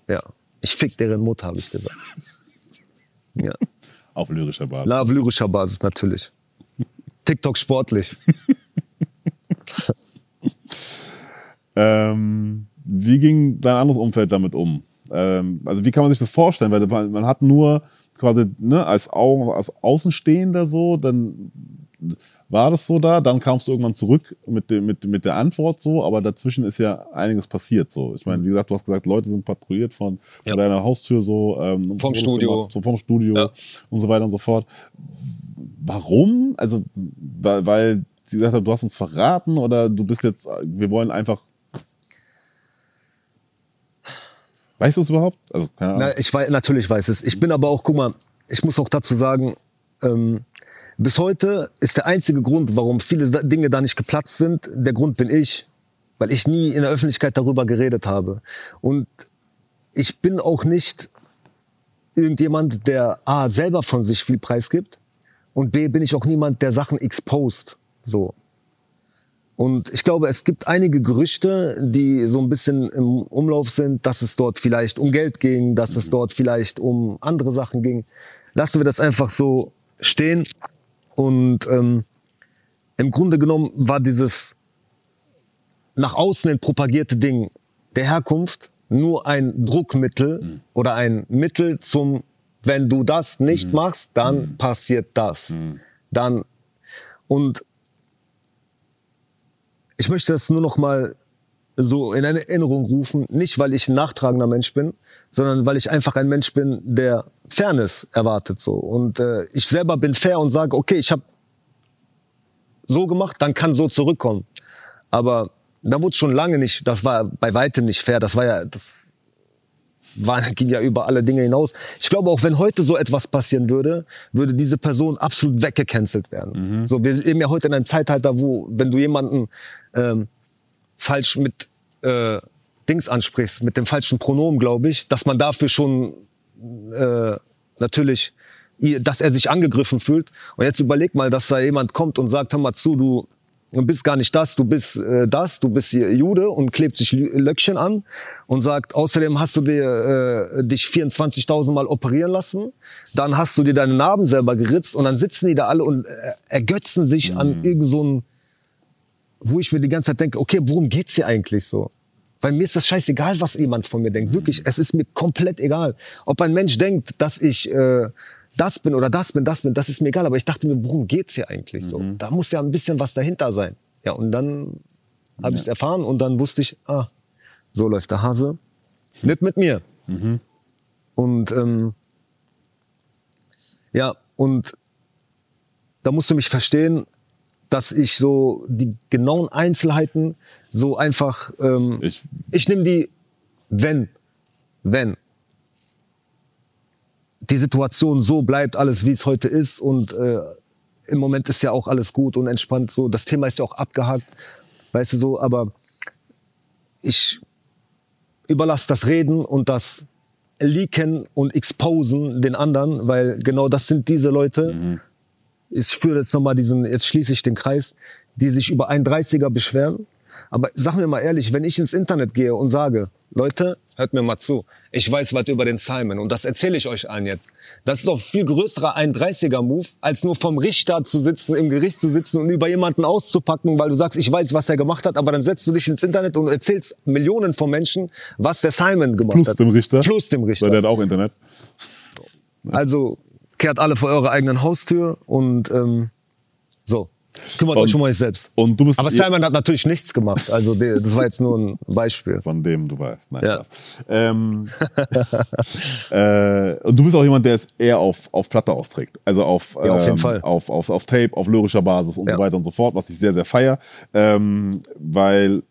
[0.09, 0.23] Ja.
[0.61, 1.97] Ich fick deren Mutter, habe ich gesagt.
[3.37, 3.53] Ja.
[4.14, 4.88] Auf lyrischer Basis.
[4.88, 6.30] Na, auf lyrischer Basis natürlich.
[7.24, 8.16] TikTok sportlich.
[11.76, 14.82] Ähm, wie ging dein anderes Umfeld damit um?
[15.11, 16.70] Ähm, also wie kann man sich das vorstellen?
[16.70, 17.82] Weil man, hat nur
[18.18, 21.52] quasi ne, als, Augen, als Außenstehender so, dann
[22.51, 25.80] war das so da, dann kamst du irgendwann zurück mit, dem, mit, mit der Antwort
[25.80, 28.12] so, aber dazwischen ist ja einiges passiert so.
[28.14, 30.51] Ich meine, wie gesagt, du hast gesagt, Leute sind patrouilliert von, Ja.
[30.53, 32.57] von deiner Haustür so, ähm, Vom Studio.
[32.57, 33.51] gemacht, so vom Studio Ja.
[33.88, 34.66] und so weiter und so fort.
[35.82, 36.55] Warum?
[36.57, 40.90] Also, weil, weil sie gesagt hat, du hast uns verraten oder du bist jetzt, wir
[40.90, 41.40] wollen einfach
[44.78, 45.38] Weißt du es überhaupt?
[45.53, 46.09] Also, keine Ahnung.
[46.09, 47.22] Na, ich weiß, natürlich weiß es.
[47.22, 48.14] Ich bin aber auch, guck mal,
[48.48, 49.55] ich muss auch dazu sagen,
[50.03, 50.40] ähm,
[51.01, 55.16] bis heute ist der einzige Grund, warum viele Dinge da nicht geplatzt sind, der Grund
[55.16, 55.66] bin ich,
[56.18, 58.42] weil ich nie in der Öffentlichkeit darüber geredet habe.
[58.82, 59.07] Und
[59.94, 61.09] ich bin auch nicht
[62.14, 64.98] irgendjemand, der A, selber von sich viel preisgibt
[65.55, 67.78] und B, bin ich auch niemand, der Sachen exposed.
[68.05, 68.34] So.
[69.57, 74.20] Und ich glaube, es gibt einige Gerüchte, die so ein bisschen im Umlauf sind, dass
[74.20, 78.05] es dort vielleicht um Geld ging, dass es dort vielleicht um andere Sachen ging.
[78.53, 80.44] Lassen wir das einfach so stehen.
[81.21, 82.05] Und ähm,
[82.97, 84.57] im Grunde genommen war dieses
[85.95, 87.51] nach außen hin propagierte Ding
[87.95, 92.23] der Herkunft nur ein Druckmittel oder ein Mittel zum,
[92.64, 95.55] wenn du das nicht machst, dann passiert das.
[96.11, 96.45] Dann
[97.29, 97.66] und
[99.99, 101.16] ich möchte das nur noch mal
[101.77, 104.95] so in eine Erinnerung rufen, nicht weil ich ein nachtragender Mensch bin,
[105.31, 109.96] sondern weil ich einfach ein Mensch bin, der Fairness erwartet so und äh, ich selber
[109.96, 111.22] bin fair und sage, okay, ich habe
[112.86, 114.44] so gemacht, dann kann so zurückkommen.
[115.11, 115.51] Aber
[115.82, 118.82] da wurde schon lange nicht, das war bei weitem nicht fair, das war ja das
[120.16, 121.72] war, ging ja über alle Dinge hinaus.
[122.01, 126.86] Ich glaube, auch wenn heute so etwas passieren würde, würde diese Person absolut weggecancelt werden.
[126.86, 129.48] So, wir leben ja heute in einem Zeitalter, wo, wenn du jemanden
[129.94, 130.28] ähm,
[130.96, 131.68] falsch mit
[132.03, 132.38] äh,
[132.88, 136.14] Dings ansprichst, mit dem falschen Pronomen, glaube ich, dass man dafür schon
[136.92, 137.36] äh,
[137.78, 138.32] natürlich,
[138.78, 140.30] dass er sich angegriffen fühlt.
[140.56, 143.28] Und jetzt überleg mal, dass da jemand kommt und sagt, hör mal zu, du
[143.72, 147.76] bist gar nicht das, du bist äh, das, du bist Jude und klebt sich Löckchen
[147.76, 148.04] an
[148.48, 152.72] und sagt, außerdem hast du dir äh, dich 24.000 Mal operieren lassen,
[153.14, 156.04] dann hast du dir deine Narben selber geritzt und dann sitzen die da alle und
[156.04, 158.22] äh, ergötzen sich an irgend so
[159.40, 161.90] wo ich mir die ganze Zeit denke, okay, worum geht's hier eigentlich so?
[162.41, 164.32] Weil mir ist das scheißegal, was jemand von mir denkt.
[164.32, 165.95] Wirklich, es ist mir komplett egal.
[166.24, 168.09] Ob ein Mensch denkt, dass ich äh,
[168.57, 170.26] das bin oder das bin, das bin, das ist mir egal.
[170.26, 171.99] Aber ich dachte mir, worum geht's hier eigentlich so?
[172.18, 173.76] Da muss ja ein bisschen was dahinter sein.
[174.05, 174.80] Ja, und dann
[175.43, 177.09] habe ich es erfahren und dann wusste ich, ah,
[177.72, 178.59] so läuft der Hase.
[179.22, 179.82] Nicht mit mir.
[181.14, 181.93] Und ähm,
[183.93, 184.72] ja, und
[186.03, 187.05] da musst du mich verstehen,
[187.71, 190.35] dass ich so die genauen Einzelheiten
[190.71, 193.09] so einfach, ähm, Ich- ich, nehme die,
[193.68, 194.09] wenn,
[194.83, 195.16] wenn
[197.41, 200.41] die Situation so bleibt, alles wie es heute ist und äh,
[201.07, 203.73] im Moment ist ja auch alles gut und entspannt so, das Thema ist ja auch
[203.73, 204.27] abgehakt,
[204.93, 205.73] weißt du so, aber
[207.03, 207.41] ich
[208.47, 210.05] überlasse das Reden und das
[210.61, 215.01] Leaken und Exposen den anderen, weil genau das sind diese Leute,
[215.71, 217.95] ich führe jetzt nochmal diesen, jetzt schließe ich den Kreis,
[218.37, 220.07] die sich über ein 30er beschweren.
[220.51, 224.23] Aber sag mir mal ehrlich, wenn ich ins Internet gehe und sage, Leute, hört mir
[224.23, 227.51] mal zu, ich weiß was über den Simon und das erzähle ich euch allen jetzt.
[227.85, 232.09] Das ist doch viel größerer 31er-Move, als nur vom Richter zu sitzen, im Gericht zu
[232.09, 235.31] sitzen und über jemanden auszupacken, weil du sagst, ich weiß, was er gemacht hat, aber
[235.31, 239.35] dann setzt du dich ins Internet und erzählst Millionen von Menschen, was der Simon gemacht
[239.35, 239.61] Plus hat.
[239.61, 240.01] dem Richter.
[240.01, 240.66] Plus dem Richter.
[240.66, 241.33] Weil der hat auch Internet.
[242.68, 243.18] Also
[243.61, 246.11] kehrt alle vor eure eigenen Haustür und ähm,
[246.86, 247.08] so.
[247.58, 248.48] Kümmert Und- euch um euch selbst.
[248.56, 250.50] Und du bist Aber Simon hat natürlich nichts gemacht.
[250.50, 252.40] Also das war jetzt nur ein Beispiel.
[252.40, 253.30] von dem du weißt.
[253.30, 253.62] Nein, Ja.
[254.08, 254.64] Ähm,
[256.11, 259.20] äh, und du bist auch jemand, der es eher auf, auf Platte austrägt.
[259.24, 260.40] Also auf, Ja, auf jeden ähm, Fall.
[260.42, 262.34] auf, auf, auf Tape, auf lyrischer Basis und Ja.
[262.34, 263.78] so weiter und so fort, was ich sehr, sehr feier.
[264.12, 265.62] Ähm, weil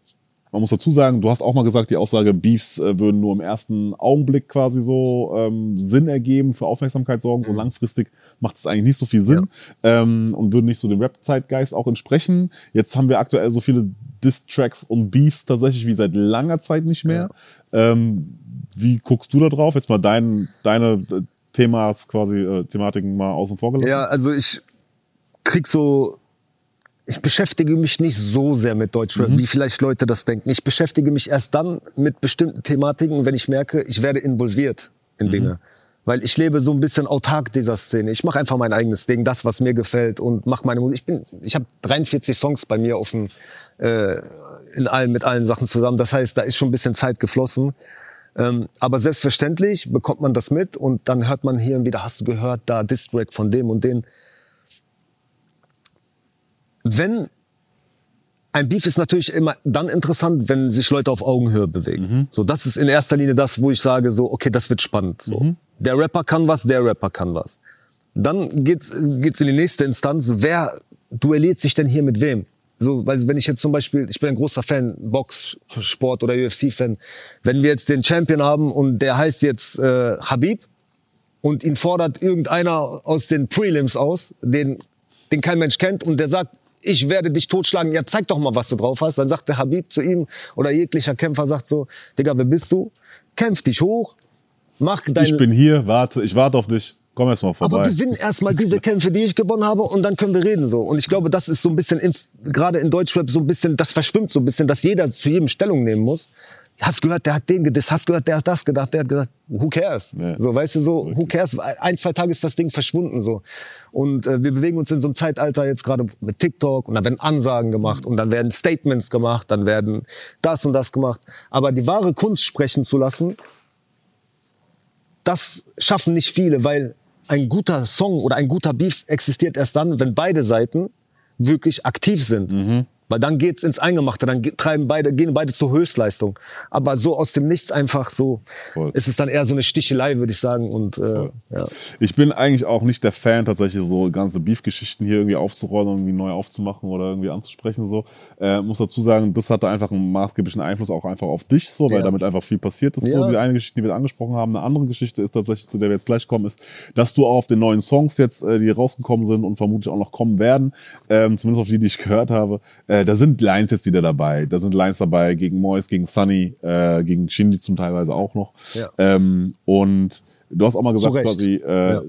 [0.52, 3.34] man muss dazu sagen, du hast auch mal gesagt, die Aussage, Beefs äh, würden nur
[3.34, 7.44] im ersten Augenblick quasi so ähm, Sinn ergeben, für Aufmerksamkeit sorgen.
[7.44, 7.48] Mhm.
[7.48, 9.48] So langfristig macht es eigentlich nicht so viel Sinn
[9.84, 12.52] ähm, und würden nicht so dem Rap-Zeitgeist auch entsprechen.
[12.74, 13.90] Jetzt haben wir aktuell so viele
[14.24, 17.30] Diss-Tracks und Beefs tatsächlich wie seit langer Zeit nicht mehr.
[17.72, 18.38] Ähm,
[18.76, 19.76] wie guckst du da drauf?
[19.76, 21.22] Jetzt mal dein, deine äh,
[21.54, 23.90] Themas quasi, äh, Thematiken mal außen vor gelassen.
[23.90, 24.62] Ja, also ich
[25.44, 26.19] krieg so,
[27.10, 30.48] ich beschäftige mich nicht so sehr mit Deutschrap, wie vielleicht Leute das denken.
[30.52, 35.32] Ich beschäftige mich erst dann mit bestimmten Thematiken, wenn ich merke, ich werde involviert in
[35.32, 35.60] Dinge.
[36.06, 38.12] Weil ich lebe so ein bisschen autark dieser Szene.
[38.12, 41.00] Ich mache einfach mein eigenes Ding, das, was mir gefällt und mache meine Musik.
[41.00, 43.28] Ich bin, ich habe 43 Songs bei mir auf dem,
[43.80, 44.18] äh,
[44.76, 45.98] in allen, mit allen Sachen zusammen.
[45.98, 47.74] Das heißt, da ist schon ein bisschen Zeit geflossen.
[48.38, 52.22] Ähm, aber selbstverständlich bekommt man das mit und dann hört man hier und wieder, hast
[52.22, 54.06] du gehört, da Distrack von dem und den.
[56.84, 57.28] Wenn
[58.52, 62.28] ein Beef ist natürlich immer dann interessant, wenn sich Leute auf Augenhöhe bewegen.
[62.32, 65.22] So, das ist in erster Linie das, wo ich sage, so, okay, das wird spannend.
[65.22, 65.56] So.
[65.78, 67.60] Der Rapper kann was, der Rapper kann was.
[68.16, 70.32] Dann geht's, geht's in die nächste Instanz.
[70.36, 72.46] Wer duelliert sich denn hier mit wem?
[72.80, 76.34] So, weil wenn ich jetzt zum Beispiel, ich bin ein großer Fan, Box, Sport oder
[76.34, 76.98] UFC-Fan.
[77.44, 80.64] Wenn wir jetzt den Champion haben und der heißt jetzt äh, Habib
[81.42, 84.80] und ihn fordert irgendeiner aus den Prelims aus, den,
[85.32, 88.56] den kein Mensch kennt und der sagt, ich werde dich totschlagen, ja zeig doch mal,
[88.56, 89.18] was du drauf hast.
[89.18, 92.92] Dann sagt der Habib zu ihm oder jeglicher Kämpfer sagt so, Digga, wer bist du?
[93.36, 94.16] Kämpf dich hoch,
[94.80, 95.28] mach deine...
[95.28, 96.96] Ich bin hier, warte, ich warte auf dich.
[97.16, 97.80] Komm erst mal vorbei.
[97.80, 100.82] Aber gewinn erstmal diese Kämpfe, die ich gewonnen habe, und dann können wir reden so.
[100.82, 102.14] Und ich glaube, das ist so ein bisschen, in,
[102.46, 105.50] gerade in Deutschrap so ein bisschen, das verschwimmt so ein bisschen, dass jeder zu jedem
[105.50, 106.30] Stellung nehmen muss.
[106.82, 109.32] Hast gehört, der hat den gedisst, hast gehört, der hat das gedacht, der hat gesagt,
[109.48, 110.16] who cares?
[110.18, 110.40] Ja.
[110.40, 111.60] So, weißt du, so, who cares?
[111.60, 113.42] Ein, zwei Tage ist das Ding verschwunden, so.
[113.92, 117.04] Und äh, wir bewegen uns in so einem Zeitalter jetzt gerade mit TikTok und da
[117.04, 120.04] werden Ansagen gemacht und dann werden Statements gemacht, dann werden
[120.42, 121.22] das und das gemacht.
[121.50, 123.36] Aber die wahre Kunst sprechen zu lassen,
[125.26, 126.96] das schaffen nicht viele, weil
[127.28, 130.90] ein guter Song oder ein guter Beef existiert erst dann, wenn beide Seiten
[131.38, 132.52] wirklich aktiv sind.
[132.52, 132.86] Mhm.
[133.10, 136.38] Weil dann geht's ins Eingemachte, dann treiben beide, gehen beide zur Höchstleistung.
[136.70, 138.42] Aber so aus dem Nichts einfach so,
[138.74, 138.92] Voll.
[138.94, 140.72] ist es dann eher so eine Stichelei, würde ich sagen.
[140.72, 141.66] Und äh, ja.
[142.00, 146.14] Ich bin eigentlich auch nicht der Fan, tatsächlich so ganze Beef-Geschichten hier irgendwie aufzurollen irgendwie
[146.14, 147.90] neu aufzumachen oder irgendwie anzusprechen.
[147.90, 148.06] So
[148.40, 151.86] äh, muss dazu sagen, das hatte einfach einen maßgeblichen Einfluss auch einfach auf dich, so,
[151.90, 152.04] weil Ja.
[152.04, 153.08] damit einfach viel passiert ist.
[153.08, 153.20] Ja.
[153.20, 155.90] So die eine Geschichte, die wir angesprochen haben, eine andere Geschichte ist tatsächlich, zu der
[155.90, 156.62] wir jetzt gleich kommen, ist,
[156.96, 159.98] dass du auch auf den neuen Songs jetzt, äh, die rausgekommen sind und vermutlich auch
[159.98, 160.74] noch kommen werden,
[161.10, 164.46] ähm, zumindest auf die, die ich gehört habe, äh, da sind Lines jetzt wieder dabei.
[164.46, 168.54] Da sind Lines dabei gegen Mois, gegen Sunny, äh, gegen Shindy zum Teilweise auch noch.
[168.74, 168.90] Ja.
[168.98, 172.02] Ähm, und du hast auch mal gesagt, quasi, äh, Ja.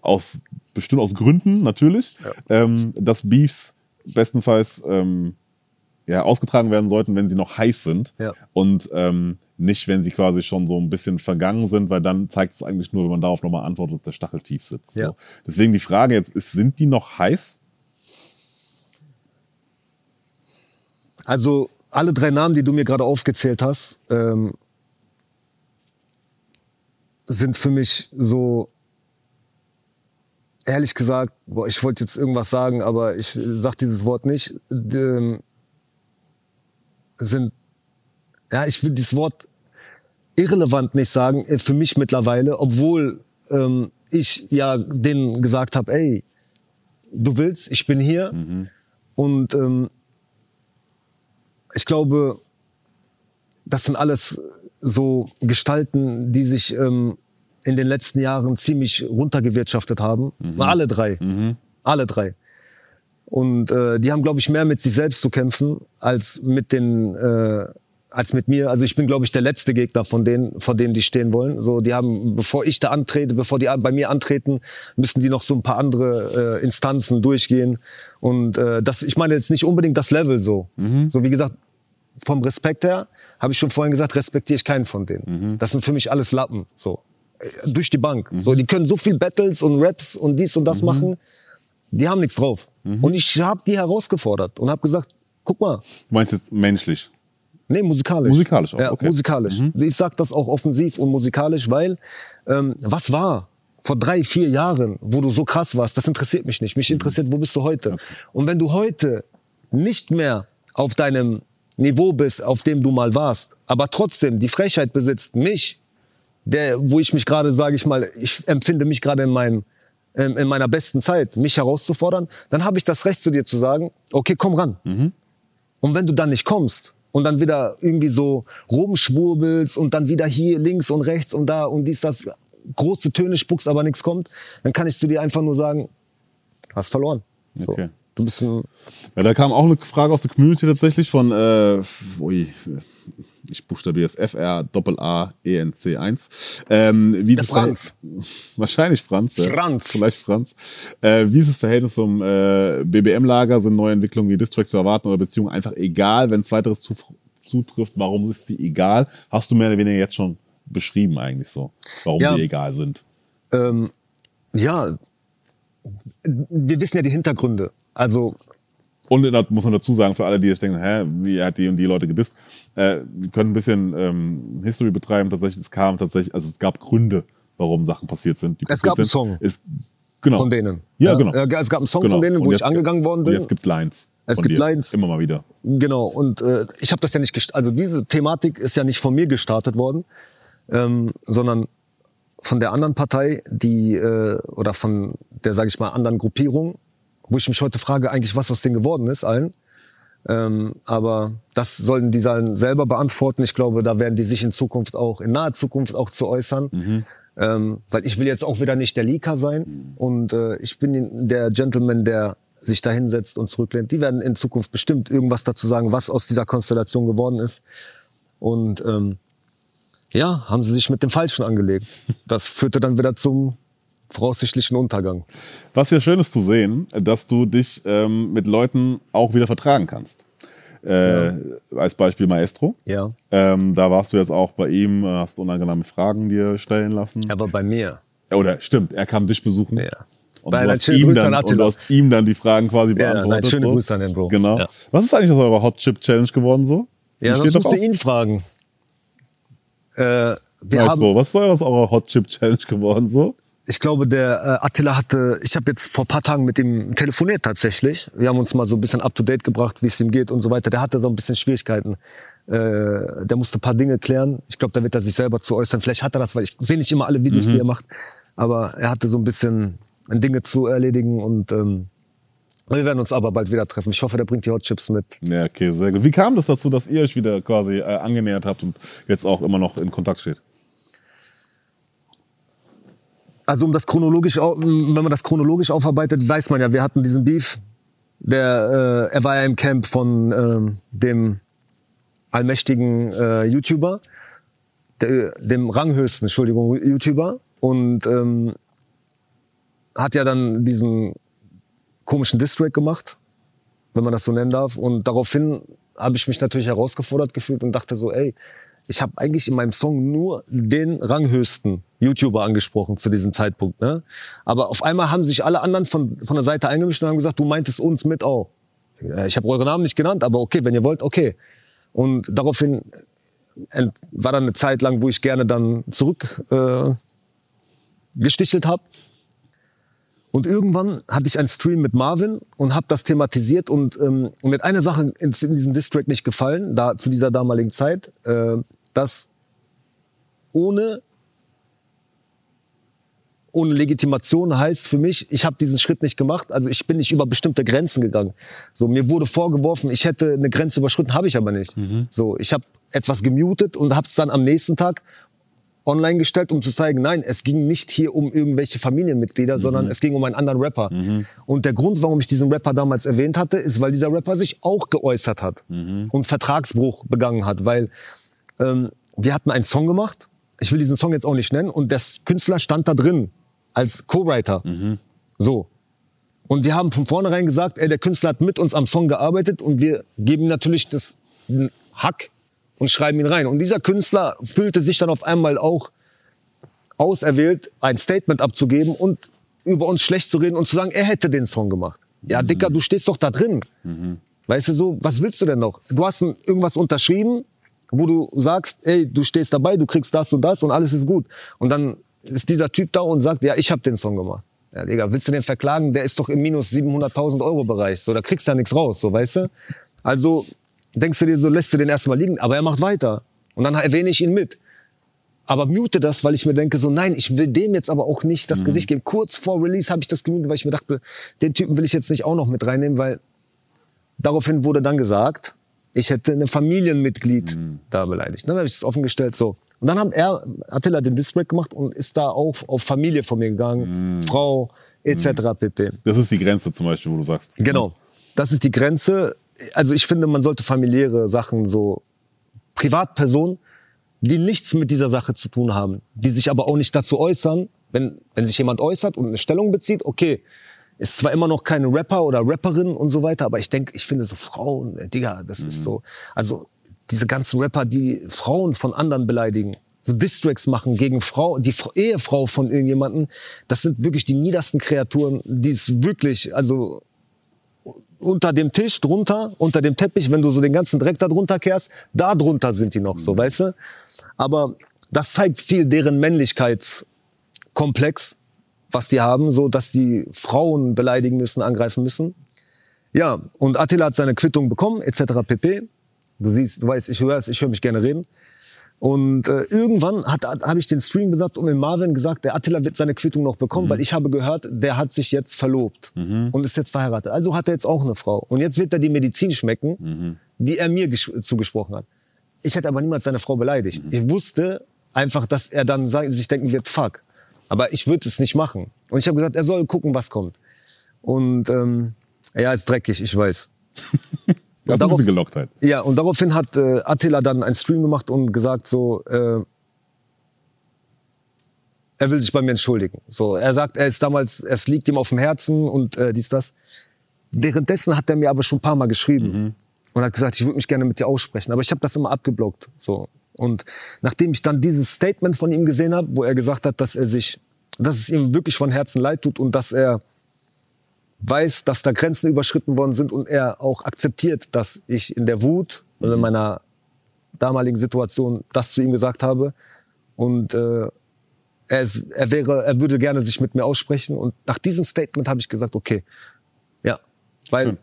[0.00, 0.42] aus
[0.74, 2.16] bestimmt aus Gründen natürlich,
[2.48, 3.74] ähm, dass Beefs
[4.06, 5.34] bestenfalls ähm,
[6.08, 8.32] ja, ausgetragen werden sollten, wenn sie noch heiß sind Ja.
[8.52, 12.54] und ähm, nicht, wenn sie quasi schon so ein bisschen vergangen sind, weil dann zeigt
[12.54, 14.96] es eigentlich nur, wenn man darauf nochmal antwortet, dass der Stachel tief sitzt.
[14.96, 15.08] Ja.
[15.08, 15.16] So.
[15.46, 17.60] Deswegen die Frage jetzt ist, sind die noch heiß?
[21.24, 24.52] Also alle drei Namen, die du mir gerade aufgezählt hast, ähm,
[27.26, 28.68] sind für mich so
[30.64, 34.54] ehrlich gesagt, boah, ich wollte jetzt irgendwas sagen, aber ich äh, sag dieses Wort nicht.
[34.70, 35.40] Ähm,
[37.18, 37.52] sind
[38.52, 39.48] ja, ich will dieses Wort
[40.36, 43.20] irrelevant nicht sagen äh, für mich mittlerweile, obwohl
[43.50, 46.24] ähm, ich ja denen gesagt habe, ey,
[47.12, 48.32] du willst, ich bin hier
[49.14, 49.88] und ähm,
[51.74, 52.38] ich glaube,
[53.64, 54.40] das sind alles
[54.80, 57.16] so Gestalten, die sich ähm,
[57.64, 60.32] in den letzten Jahren ziemlich runtergewirtschaftet haben.
[60.58, 61.18] Alle drei.
[61.84, 62.34] Alle drei.
[63.26, 67.14] Und äh, die haben, glaube ich, mehr mit sich selbst zu kämpfen als mit den
[67.14, 67.66] äh,
[68.12, 68.70] als mit mir.
[68.70, 71.60] Also ich bin, glaube ich, der letzte Gegner von denen, vor denen die stehen wollen.
[71.60, 74.60] So, die haben, bevor ich da antrete, bevor die bei mir antreten,
[74.96, 77.78] müssen die noch so ein paar andere äh, Instanzen durchgehen.
[78.20, 80.68] Und äh, das, ich meine jetzt nicht unbedingt das Level so.
[81.08, 81.54] So wie gesagt,
[82.26, 83.08] vom Respekt her,
[83.38, 85.58] habe ich schon vorhin gesagt, respektiere ich keinen von denen.
[85.58, 86.66] Das sind für mich alles Lappen.
[86.76, 87.00] So.
[87.38, 88.30] Äh, Durch die Bank.
[88.38, 91.16] So, die können so viel Battles und Raps und dies und das machen.
[91.90, 92.68] Die haben nichts drauf.
[92.84, 95.76] Und ich habe die herausgefordert und habe gesagt, guck mal,
[96.08, 97.10] Du meinst jetzt menschlich?
[97.72, 98.30] Nee, musikalisch.
[98.30, 99.04] Musikalisch auch, ja, okay.
[99.06, 99.10] Mhm.
[99.10, 99.60] musikalisch.
[99.74, 101.96] Ich sag das auch offensiv und musikalisch, weil
[102.46, 103.48] ähm, was war
[103.82, 106.76] vor drei, vier Jahren, wo du so krass warst, das interessiert mich nicht.
[106.76, 106.94] Mich Mhm.
[106.94, 107.96] interessiert, wo bist du heute?
[108.32, 109.24] Und wenn du heute
[109.70, 111.42] nicht mehr auf deinem
[111.76, 115.80] Niveau bist, auf dem du mal warst, aber trotzdem die Frechheit besitzt, mich,
[116.44, 119.64] der, wo ich mich gerade, sage ich mal, ich empfinde mich gerade in meinem
[120.14, 123.56] ähm, in meiner besten Zeit, mich herauszufordern, dann habe ich das Recht zu dir zu
[123.56, 124.76] sagen, okay, komm ran.
[125.80, 130.26] Und wenn du dann nicht kommst und dann wieder irgendwie so rumschwurbelst und dann wieder
[130.26, 132.26] hier links und rechts und da und dies, das,
[132.76, 134.30] große Töne spuckst, aber nichts kommt,
[134.62, 135.88] dann kann ich zu dir einfach nur sagen,
[136.74, 137.22] hast verloren.
[137.54, 137.72] So.
[137.72, 137.88] Okay.
[138.14, 138.62] Du bist ein,
[139.16, 141.82] Ja, da kam auch eine Frage aus der Community tatsächlich von, äh,
[142.20, 142.46] ui,
[143.50, 146.64] ich buchstabiere es F-R Doppel A E N C 1.
[146.70, 147.94] Ähm, wie Der das Franz.
[148.56, 149.36] Wahrscheinlich Franz.
[149.38, 149.44] Ja.
[149.50, 149.92] Franz.
[149.92, 150.54] Vielleicht Franz.
[151.00, 153.60] Äh, wie ist das Verhältnis zum äh, BBM-Lager?
[153.60, 156.30] Sind neue Entwicklungen wie Distracks zu erwarten oder Beziehungen einfach egal?
[156.30, 156.94] Wenn es weiteres zu,
[157.40, 159.08] zutrifft, warum ist sie egal?
[159.30, 160.36] Hast du mehr oder weniger jetzt schon
[160.66, 161.72] beschrieben eigentlich so,
[162.04, 162.36] warum Ja.
[162.36, 163.04] die egal sind?
[163.52, 163.90] ähm,
[164.54, 164.96] ja,
[166.24, 167.72] wir wissen ja die Hintergründe.
[167.94, 168.34] Also
[169.08, 171.68] Und da muss man dazu sagen, für alle, die jetzt denken, hä, wie hat die
[171.68, 172.34] und die Leute gedisst,
[172.74, 175.28] äh, wir können ein bisschen ähm, History betreiben.
[175.30, 177.24] Tatsächlich, es kam tatsächlich, also es gab Gründe,
[177.56, 178.62] warum Sachen passiert sind.
[178.62, 179.06] Es passiert gab einen.
[179.06, 179.36] Song.
[179.40, 179.64] Ist,
[180.22, 180.38] genau.
[180.38, 180.80] von denen.
[180.98, 181.34] Ja, genau.
[181.34, 182.14] Ja, es gab einen Song Genau.
[182.14, 183.34] von denen, wo Und ich angegangen worden bin.
[183.34, 184.10] jetzt gibt Lines.
[184.24, 184.58] Es gibt dir.
[184.58, 184.94] Lines.
[184.94, 185.44] Immer mal wieder.
[185.64, 189.14] Genau, und äh, ich habe das ja nicht also diese Thematik ist ja nicht von
[189.14, 190.04] mir gestartet worden,
[190.70, 191.66] ähm, sondern
[192.42, 196.78] von der anderen Partei, die äh, oder von der, sage ich mal, anderen Gruppierung,
[197.28, 199.52] wo ich mich heute frage, eigentlich was aus denen geworden ist, allen.
[200.28, 203.42] Ähm, aber das sollen die dann selber beantworten.
[203.42, 207.04] Ich glaube, da werden die sich in Zukunft auch, in naher Zukunft auch zu äußern.
[207.34, 209.94] Ähm, weil ich will jetzt auch wieder nicht der Leaker sein.
[209.96, 213.90] Und äh, ich bin der Gentleman, der sich da hinsetzt und zurücklehnt.
[213.90, 217.62] Die werden in Zukunft bestimmt irgendwas dazu sagen, was aus dieser Konstellation geworden ist.
[218.38, 219.18] Und ähm,
[220.12, 221.86] ja, haben sie sich mit dem Falschen angelegt.
[222.26, 223.56] Das führte dann wieder zum
[224.10, 225.24] voraussichtlichen Untergang.
[225.74, 229.86] Was ja schön ist zu sehen, dass du dich ähm, mit Leuten auch wieder vertragen
[229.86, 230.24] kannst.
[230.84, 231.32] Äh,
[231.76, 232.74] Als Beispiel Maestro.
[232.84, 233.08] Ja.
[233.30, 237.22] Ähm, da warst du jetzt auch bei ihm, äh, hast unangenehme Fragen dir stellen lassen.
[237.28, 238.00] Er war bei mir.
[238.32, 239.78] Oder stimmt, er kam dich besuchen.
[239.78, 239.90] Ja.
[240.42, 242.90] Und, Nein, du hast ihm dann, an und du hast ihm dann die Fragen quasi
[242.92, 243.30] Ja, beantwortet.
[243.30, 243.72] nein, schöne so.
[243.72, 244.28] Grüße an den Bro.
[244.28, 244.58] Genau.
[244.58, 244.66] Ja.
[244.90, 246.88] Was ist eigentlich aus eurer Hot Chip Challenge geworden so?
[247.20, 248.42] Die Ja, doch musst du ihn fragen.
[249.96, 253.36] Äh, wir Maestro, haben, was ist aus eurer Hot Chip Challenge geworden so?
[253.66, 257.44] ich glaube, der äh, Attila hatte, ich habe jetzt vor paar Tagen mit ihm telefoniert
[257.44, 258.10] tatsächlich.
[258.14, 260.30] Wir haben uns mal so ein bisschen up to date gebracht, wie es ihm geht
[260.30, 260.70] und so weiter.
[260.70, 261.96] Der hatte so ein bisschen Schwierigkeiten.
[262.48, 264.40] Äh, der musste ein paar Dinge klären.
[264.48, 265.80] Ich glaube, da wird er sich selber zu äußern.
[265.80, 267.84] Vielleicht hat er das, weil ich sehe nicht immer alle Videos, die er macht.
[268.34, 269.78] Aber er hatte so ein bisschen
[270.08, 271.86] Dinge zu erledigen und ähm,
[272.68, 273.90] wir werden uns aber bald wieder treffen.
[273.90, 275.04] Ich hoffe, der bringt die Hot Chips mit.
[275.22, 276.04] Ja, okay, sehr gut.
[276.04, 278.76] Wie kam das dazu, dass ihr euch wieder quasi äh, angenähert habt und
[279.08, 280.40] jetzt auch immer noch in Kontakt steht?
[283.44, 287.24] Also um das chronologisch, wenn man das chronologisch aufarbeitet, weiß man ja, wir hatten diesen
[287.24, 287.58] Beef.
[288.20, 291.40] Der, äh, er war ja im Camp von ähm, dem
[292.30, 294.00] allmächtigen äh, YouTuber,
[295.00, 298.54] der, dem ranghöchsten, Entschuldigung, YouTuber und ähm,
[299.96, 301.14] hat ja dann diesen
[302.12, 303.18] komischen Distrack gemacht
[303.94, 304.76] wenn man das so nennen darf.
[304.76, 305.62] Und daraufhin
[305.96, 308.34] habe ich mich natürlich herausgefordert gefühlt und dachte so, ey,
[308.88, 313.80] ich habe eigentlich in meinem Song nur den ranghöchsten YouTuber angesprochen zu diesem Zeitpunkt.
[313.80, 314.02] Ne?
[314.44, 317.38] Aber auf einmal haben sich alle anderen von, von der Seite eingemischt und haben gesagt,
[317.38, 318.48] du meintest uns mit auch.
[319.26, 321.36] Ich habe eure Namen nicht genannt, aber okay, wenn ihr wollt, okay.
[321.92, 322.82] Und daraufhin
[324.12, 326.90] war dann eine Zeit lang, wo ich gerne dann zurück äh,
[328.14, 328.82] gestichelt habe.
[330.32, 334.64] Und irgendwann hatte ich einen Stream mit Marvin und habe das thematisiert und ähm, mit
[334.64, 338.56] einer Sache in, in diesem Distrack nicht gefallen, da zu dieser damaligen Zeit, äh,
[338.94, 339.28] dass
[340.52, 341.02] ohne
[343.54, 347.12] ohne Legitimation heißt für mich, ich habe diesen Schritt nicht gemacht, also ich bin nicht
[347.12, 348.32] über bestimmte Grenzen gegangen.
[348.72, 351.76] So mir wurde vorgeworfen, ich hätte eine Grenze überschritten, habe ich aber nicht.
[351.76, 352.06] Mhm.
[352.08, 355.02] So ich habe etwas gemutet und habe es dann am nächsten Tag
[355.84, 359.60] online gestellt, um zu zeigen, nein, es ging nicht hier um irgendwelche Familienmitglieder, mhm.
[359.60, 360.90] sondern es ging um einen anderen Rapper.
[360.92, 361.26] Mhm.
[361.46, 364.58] Und der Grund, warum ich diesen Rapper damals erwähnt hatte, ist, weil dieser Rapper sich
[364.60, 366.08] auch geäußert hat mhm.
[366.12, 367.90] und Vertragsbruch begangen hat, weil
[368.60, 370.28] ähm, wir hatten einen Song gemacht.
[370.60, 373.30] Ich will diesen Song jetzt auch nicht nennen und der Künstler stand da drin
[373.74, 374.62] als Co-Writer.
[374.64, 374.98] Mhm.
[375.38, 375.66] So.
[376.46, 379.62] Und wir haben von vornherein gesagt, ey, der Künstler hat mit uns am Song gearbeitet
[379.62, 381.16] und wir geben natürlich das
[381.94, 382.30] Hack
[382.82, 383.46] und schreiben ihn rein.
[383.46, 385.92] Und dieser Künstler fühlte sich dann auf einmal auch
[386.98, 389.30] auserwählt, ein Statement abzugeben und
[389.64, 392.00] über uns schlecht zu reden und zu sagen, er hätte den Song gemacht.
[392.26, 392.48] Ja, mhm.
[392.48, 393.60] Dicker, du stehst doch da drin.
[393.84, 394.18] Mhm.
[394.48, 395.80] Weißt du so, was willst du denn noch?
[395.90, 397.44] Du hast irgendwas unterschrieben,
[397.92, 401.06] wo du sagst, ey, du stehst dabei, du kriegst das und das und alles ist
[401.06, 401.26] gut.
[401.60, 404.44] Und dann ist dieser Typ da und sagt, ja, ich habe den Song gemacht.
[404.74, 405.92] Ja, Digga, willst du den verklagen?
[405.92, 408.00] Der ist doch im minus 700.000 Euro Bereich.
[408.00, 409.50] So, da kriegst du ja nichts raus, so, weißt du?
[410.02, 410.44] Also,
[410.94, 413.22] denkst du dir so, lässt du den erstmal liegen, aber er macht weiter.
[413.54, 414.58] Und dann erwähne ich ihn mit.
[415.44, 418.22] Aber mute das, weil ich mir denke, so nein, ich will dem jetzt aber auch
[418.22, 418.64] nicht das mhm.
[418.64, 419.02] Gesicht geben.
[419.04, 421.00] Kurz vor Release habe ich das gemutet, weil ich mir dachte,
[421.42, 423.20] den Typen will ich jetzt nicht auch noch mit reinnehmen, weil
[424.18, 425.56] daraufhin wurde dann gesagt,
[425.94, 427.80] ich hätte ein Familienmitglied mhm.
[427.90, 428.48] da beleidigt.
[428.48, 429.54] Dann habe ich es offen gestellt, so.
[429.80, 433.38] Und dann hat er, Attila den Distrack gemacht und ist da auch auf Familie von
[433.38, 434.22] mir gegangen, mhm.
[434.22, 434.70] Frau,
[435.02, 435.26] etc.
[435.26, 435.56] Mhm.
[435.58, 435.90] pp.
[436.04, 437.56] Das ist die Grenze zum Beispiel, wo du sagst.
[437.56, 437.92] Genau.
[438.34, 439.36] Das ist die Grenze
[439.74, 442.02] also ich finde, man sollte familiäre Sachen so
[442.74, 443.58] Privatpersonen,
[444.20, 447.68] die nichts mit dieser Sache zu tun haben, die sich aber auch nicht dazu äußern,
[447.90, 450.42] wenn, wenn sich jemand äußert und eine Stellung bezieht, okay,
[450.98, 454.06] ist zwar immer noch keine Rapper oder Rapperin und so weiter, aber ich denke, ich
[454.06, 455.68] finde so Frauen, äh, Digga, das mhm.
[455.68, 456.02] ist so,
[456.34, 456.68] also
[457.10, 462.46] diese ganzen Rapper, die Frauen von anderen beleidigen, so Distracks machen gegen Frau, die Ehefrau
[462.46, 463.28] von irgendjemanden,
[463.68, 467.02] das sind wirklich die niedersten Kreaturen, die es wirklich, also
[468.22, 471.58] unter dem Tisch drunter, unter dem Teppich, wenn du so den ganzen Dreck da drunter
[471.58, 473.38] kehrst, da drunter sind die noch so, mhm.
[473.38, 473.74] weißt du?
[474.36, 474.74] Aber
[475.10, 478.36] das zeigt viel deren Männlichkeitskomplex,
[478.90, 482.34] was die haben, so dass die Frauen beleidigen müssen, angreifen müssen.
[483.12, 485.24] Ja, und Attila hat seine Quittung bekommen, etc.
[485.46, 485.82] pp.
[486.38, 488.22] Du siehst, du weißt, ich höre ich höre mich gerne reden.
[489.02, 492.94] Und äh, irgendwann habe ich den Stream gesagt und mit Marvin gesagt, der Attila wird
[492.94, 493.90] seine Quittung noch bekommen, mhm.
[493.90, 496.50] weil ich habe gehört, der hat sich jetzt verlobt mhm.
[496.52, 497.32] und ist jetzt verheiratet.
[497.32, 498.46] Also hat er jetzt auch eine Frau.
[498.48, 500.36] Und jetzt wird er die Medizin schmecken, mhm.
[500.58, 502.04] die er mir zugesprochen hat.
[502.62, 504.04] Ich hätte aber niemals seine Frau beleidigt.
[504.04, 504.12] Mhm.
[504.12, 507.24] Ich wusste einfach, dass er dann sich denken wird, fuck.
[507.68, 508.92] Aber ich würde es nicht machen.
[509.10, 510.60] Und ich habe gesagt, er soll gucken, was kommt.
[511.22, 512.12] Und ähm,
[512.54, 513.68] ja, ist dreckig, ich weiß.
[514.84, 515.68] Das ist ein bisschen Gelocktheit.
[515.80, 519.60] Ja, und daraufhin hat äh, Attila dann einen Stream gemacht und gesagt so, äh,
[522.18, 523.20] er will sich bei mir entschuldigen.
[523.28, 526.48] So, er sagt, er ist damals, es liegt ihm auf dem Herzen und äh, dies,
[526.48, 526.72] das.
[527.50, 529.74] Währenddessen hat er mir aber schon ein paar Mal geschrieben mhm.
[530.14, 531.72] und hat gesagt, ich würde mich gerne mit dir aussprechen.
[531.72, 532.88] Aber ich habe das immer abgeblockt.
[532.96, 533.28] So.
[533.54, 533.84] Und
[534.20, 537.26] nachdem ich dann dieses Statement von ihm gesehen habe, wo er gesagt hat, dass er
[537.26, 537.60] sich,
[537.98, 540.20] dass es ihm wirklich von Herzen leid tut und dass er
[541.42, 545.62] weiß, dass da Grenzen überschritten worden sind und er auch akzeptiert, dass ich in der
[545.62, 546.26] Wut mhm.
[546.26, 546.80] oder in meiner
[547.58, 549.74] damaligen Situation das zu ihm gesagt habe
[550.36, 551.08] und äh,
[551.88, 555.48] er, ist, er wäre, er würde gerne sich mit mir aussprechen und nach diesem Statement
[555.48, 556.22] habe ich gesagt, okay,
[557.02, 557.18] ja,
[557.70, 557.98] weil Schön.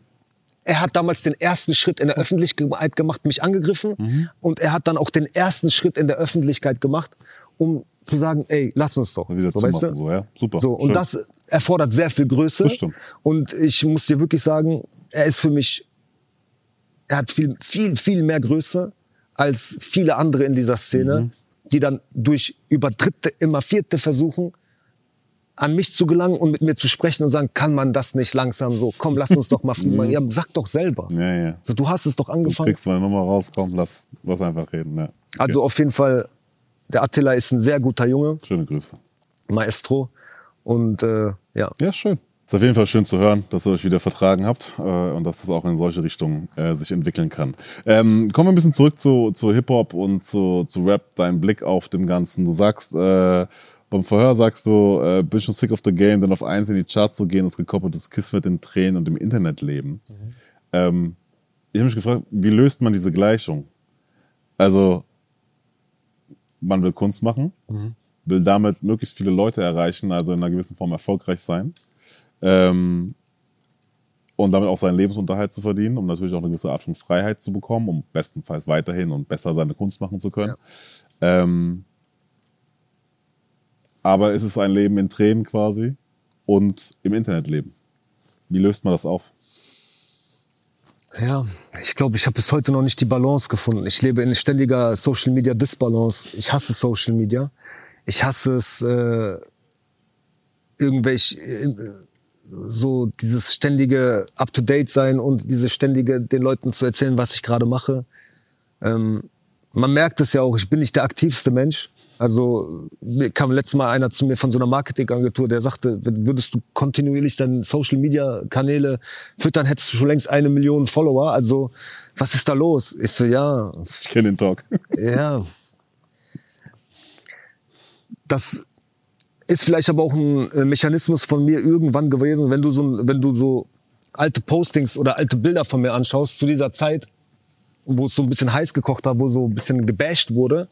[0.63, 4.29] er hat damals den ersten Schritt in der Öffentlichkeit gemacht, mich angegriffen mhm.
[4.41, 7.11] und er hat dann auch den ersten Schritt in der Öffentlichkeit gemacht,
[7.57, 9.29] um zu sagen, ey, lass uns doch.
[9.29, 9.93] Wieder so, weißt du?
[9.93, 10.25] so, ja.
[10.35, 10.59] Super.
[10.59, 12.63] So, und das erfordert sehr viel Größe.
[12.63, 12.95] Das stimmt.
[13.23, 15.87] Und ich muss dir wirklich sagen, er ist für mich,
[17.07, 18.91] er hat viel, viel, viel mehr Größe
[19.33, 21.31] als viele andere in dieser Szene, mhm.
[21.71, 24.51] die dann durch über dritte, immer vierte versuchen,
[25.59, 28.33] an mich zu gelangen und mit mir zu sprechen und sagen, kann man das nicht
[28.33, 28.93] langsam so?
[28.97, 30.09] Komm, lass uns doch mal filmen.
[30.09, 31.09] ja, sag doch selber.
[31.11, 31.57] Ja, ja.
[31.61, 32.67] So, du hast es doch angefangen.
[32.67, 34.95] Du kriegst meine Nummer raus, komm, lass, lass einfach reden.
[34.95, 35.03] Ja.
[35.03, 35.13] Okay.
[35.37, 36.29] Also auf jeden Fall
[36.89, 38.39] der Attila ist ein sehr guter Junge.
[38.43, 38.95] Schöne Grüße.
[39.47, 40.09] Maestro.
[40.63, 41.71] Und äh, ja.
[41.79, 42.19] Ja, schön.
[42.45, 45.23] Ist auf jeden Fall schön zu hören, dass ihr euch wieder vertragen habt äh, und
[45.23, 47.53] dass das auch in solche Richtungen äh, sich entwickeln kann.
[47.85, 51.61] Ähm, kommen wir ein bisschen zurück zu, zu Hip-Hop und zu, zu Rap, dein Blick
[51.61, 52.45] auf dem Ganzen.
[52.45, 53.45] Du sagst, äh,
[53.91, 56.75] beim Verhör sagst du, äh, bin schon sick of the game, denn auf eins in
[56.75, 60.01] die Charts zu gehen, ist gekoppeltes Kiss mit den Tränen und dem Internetleben.
[60.07, 60.29] Mhm.
[60.73, 61.15] Ähm,
[61.71, 63.67] ich habe mich gefragt, wie löst man diese Gleichung?
[64.57, 65.03] Also,
[66.61, 67.95] man will Kunst machen, mhm.
[68.25, 71.73] will damit möglichst viele Leute erreichen, also in einer gewissen Form erfolgreich sein
[72.41, 73.15] ähm,
[74.35, 77.39] und damit auch seinen Lebensunterhalt zu verdienen, um natürlich auch eine gewisse Art von Freiheit
[77.39, 80.55] zu bekommen, um bestenfalls weiterhin und besser seine Kunst machen zu können.
[81.21, 81.43] Ja.
[81.43, 81.81] Ähm,
[84.01, 85.95] aber es ist ein Leben in Tränen quasi
[86.45, 87.73] und im Internet leben.
[88.47, 89.33] Wie löst man das auf?
[91.19, 91.45] Ja,
[91.81, 93.85] ich glaube, ich habe bis heute noch nicht die Balance gefunden.
[93.85, 96.37] Ich lebe in ständiger Social Media Disbalance.
[96.37, 97.51] Ich hasse Social Media.
[98.05, 99.37] Ich hasse es, äh,
[100.77, 101.75] irgendwelche, äh,
[102.69, 107.65] so dieses ständige Up-to-Date sein und diese ständige den Leuten zu erzählen, was ich gerade
[107.65, 108.05] mache.
[108.81, 109.29] Ähm,
[109.73, 111.89] man merkt es ja auch, ich bin nicht der aktivste Mensch.
[112.17, 112.89] Also
[113.33, 117.35] kam letztes Mal einer zu mir von so einer Marketingagentur, der sagte, würdest du kontinuierlich
[117.35, 118.99] deine Social Media Kanäle
[119.37, 121.31] füttern, hättest du schon längst eine Million Follower.
[121.31, 121.71] Also
[122.17, 122.95] was ist da los?
[122.99, 123.71] Ich so, ja.
[123.99, 124.63] Ich kenne den Talk.
[124.97, 125.45] Ja.
[128.27, 128.63] Das
[129.47, 133.21] ist vielleicht aber auch ein äh, Mechanismus von mir irgendwann gewesen, wenn du so, wenn
[133.21, 133.67] du so
[134.13, 137.07] alte Postings oder alte Bilder von mir anschaust zu dieser Zeit,
[137.97, 140.67] wo es so ein bisschen heiß gekocht hat, wo so ein bisschen gebasht wurde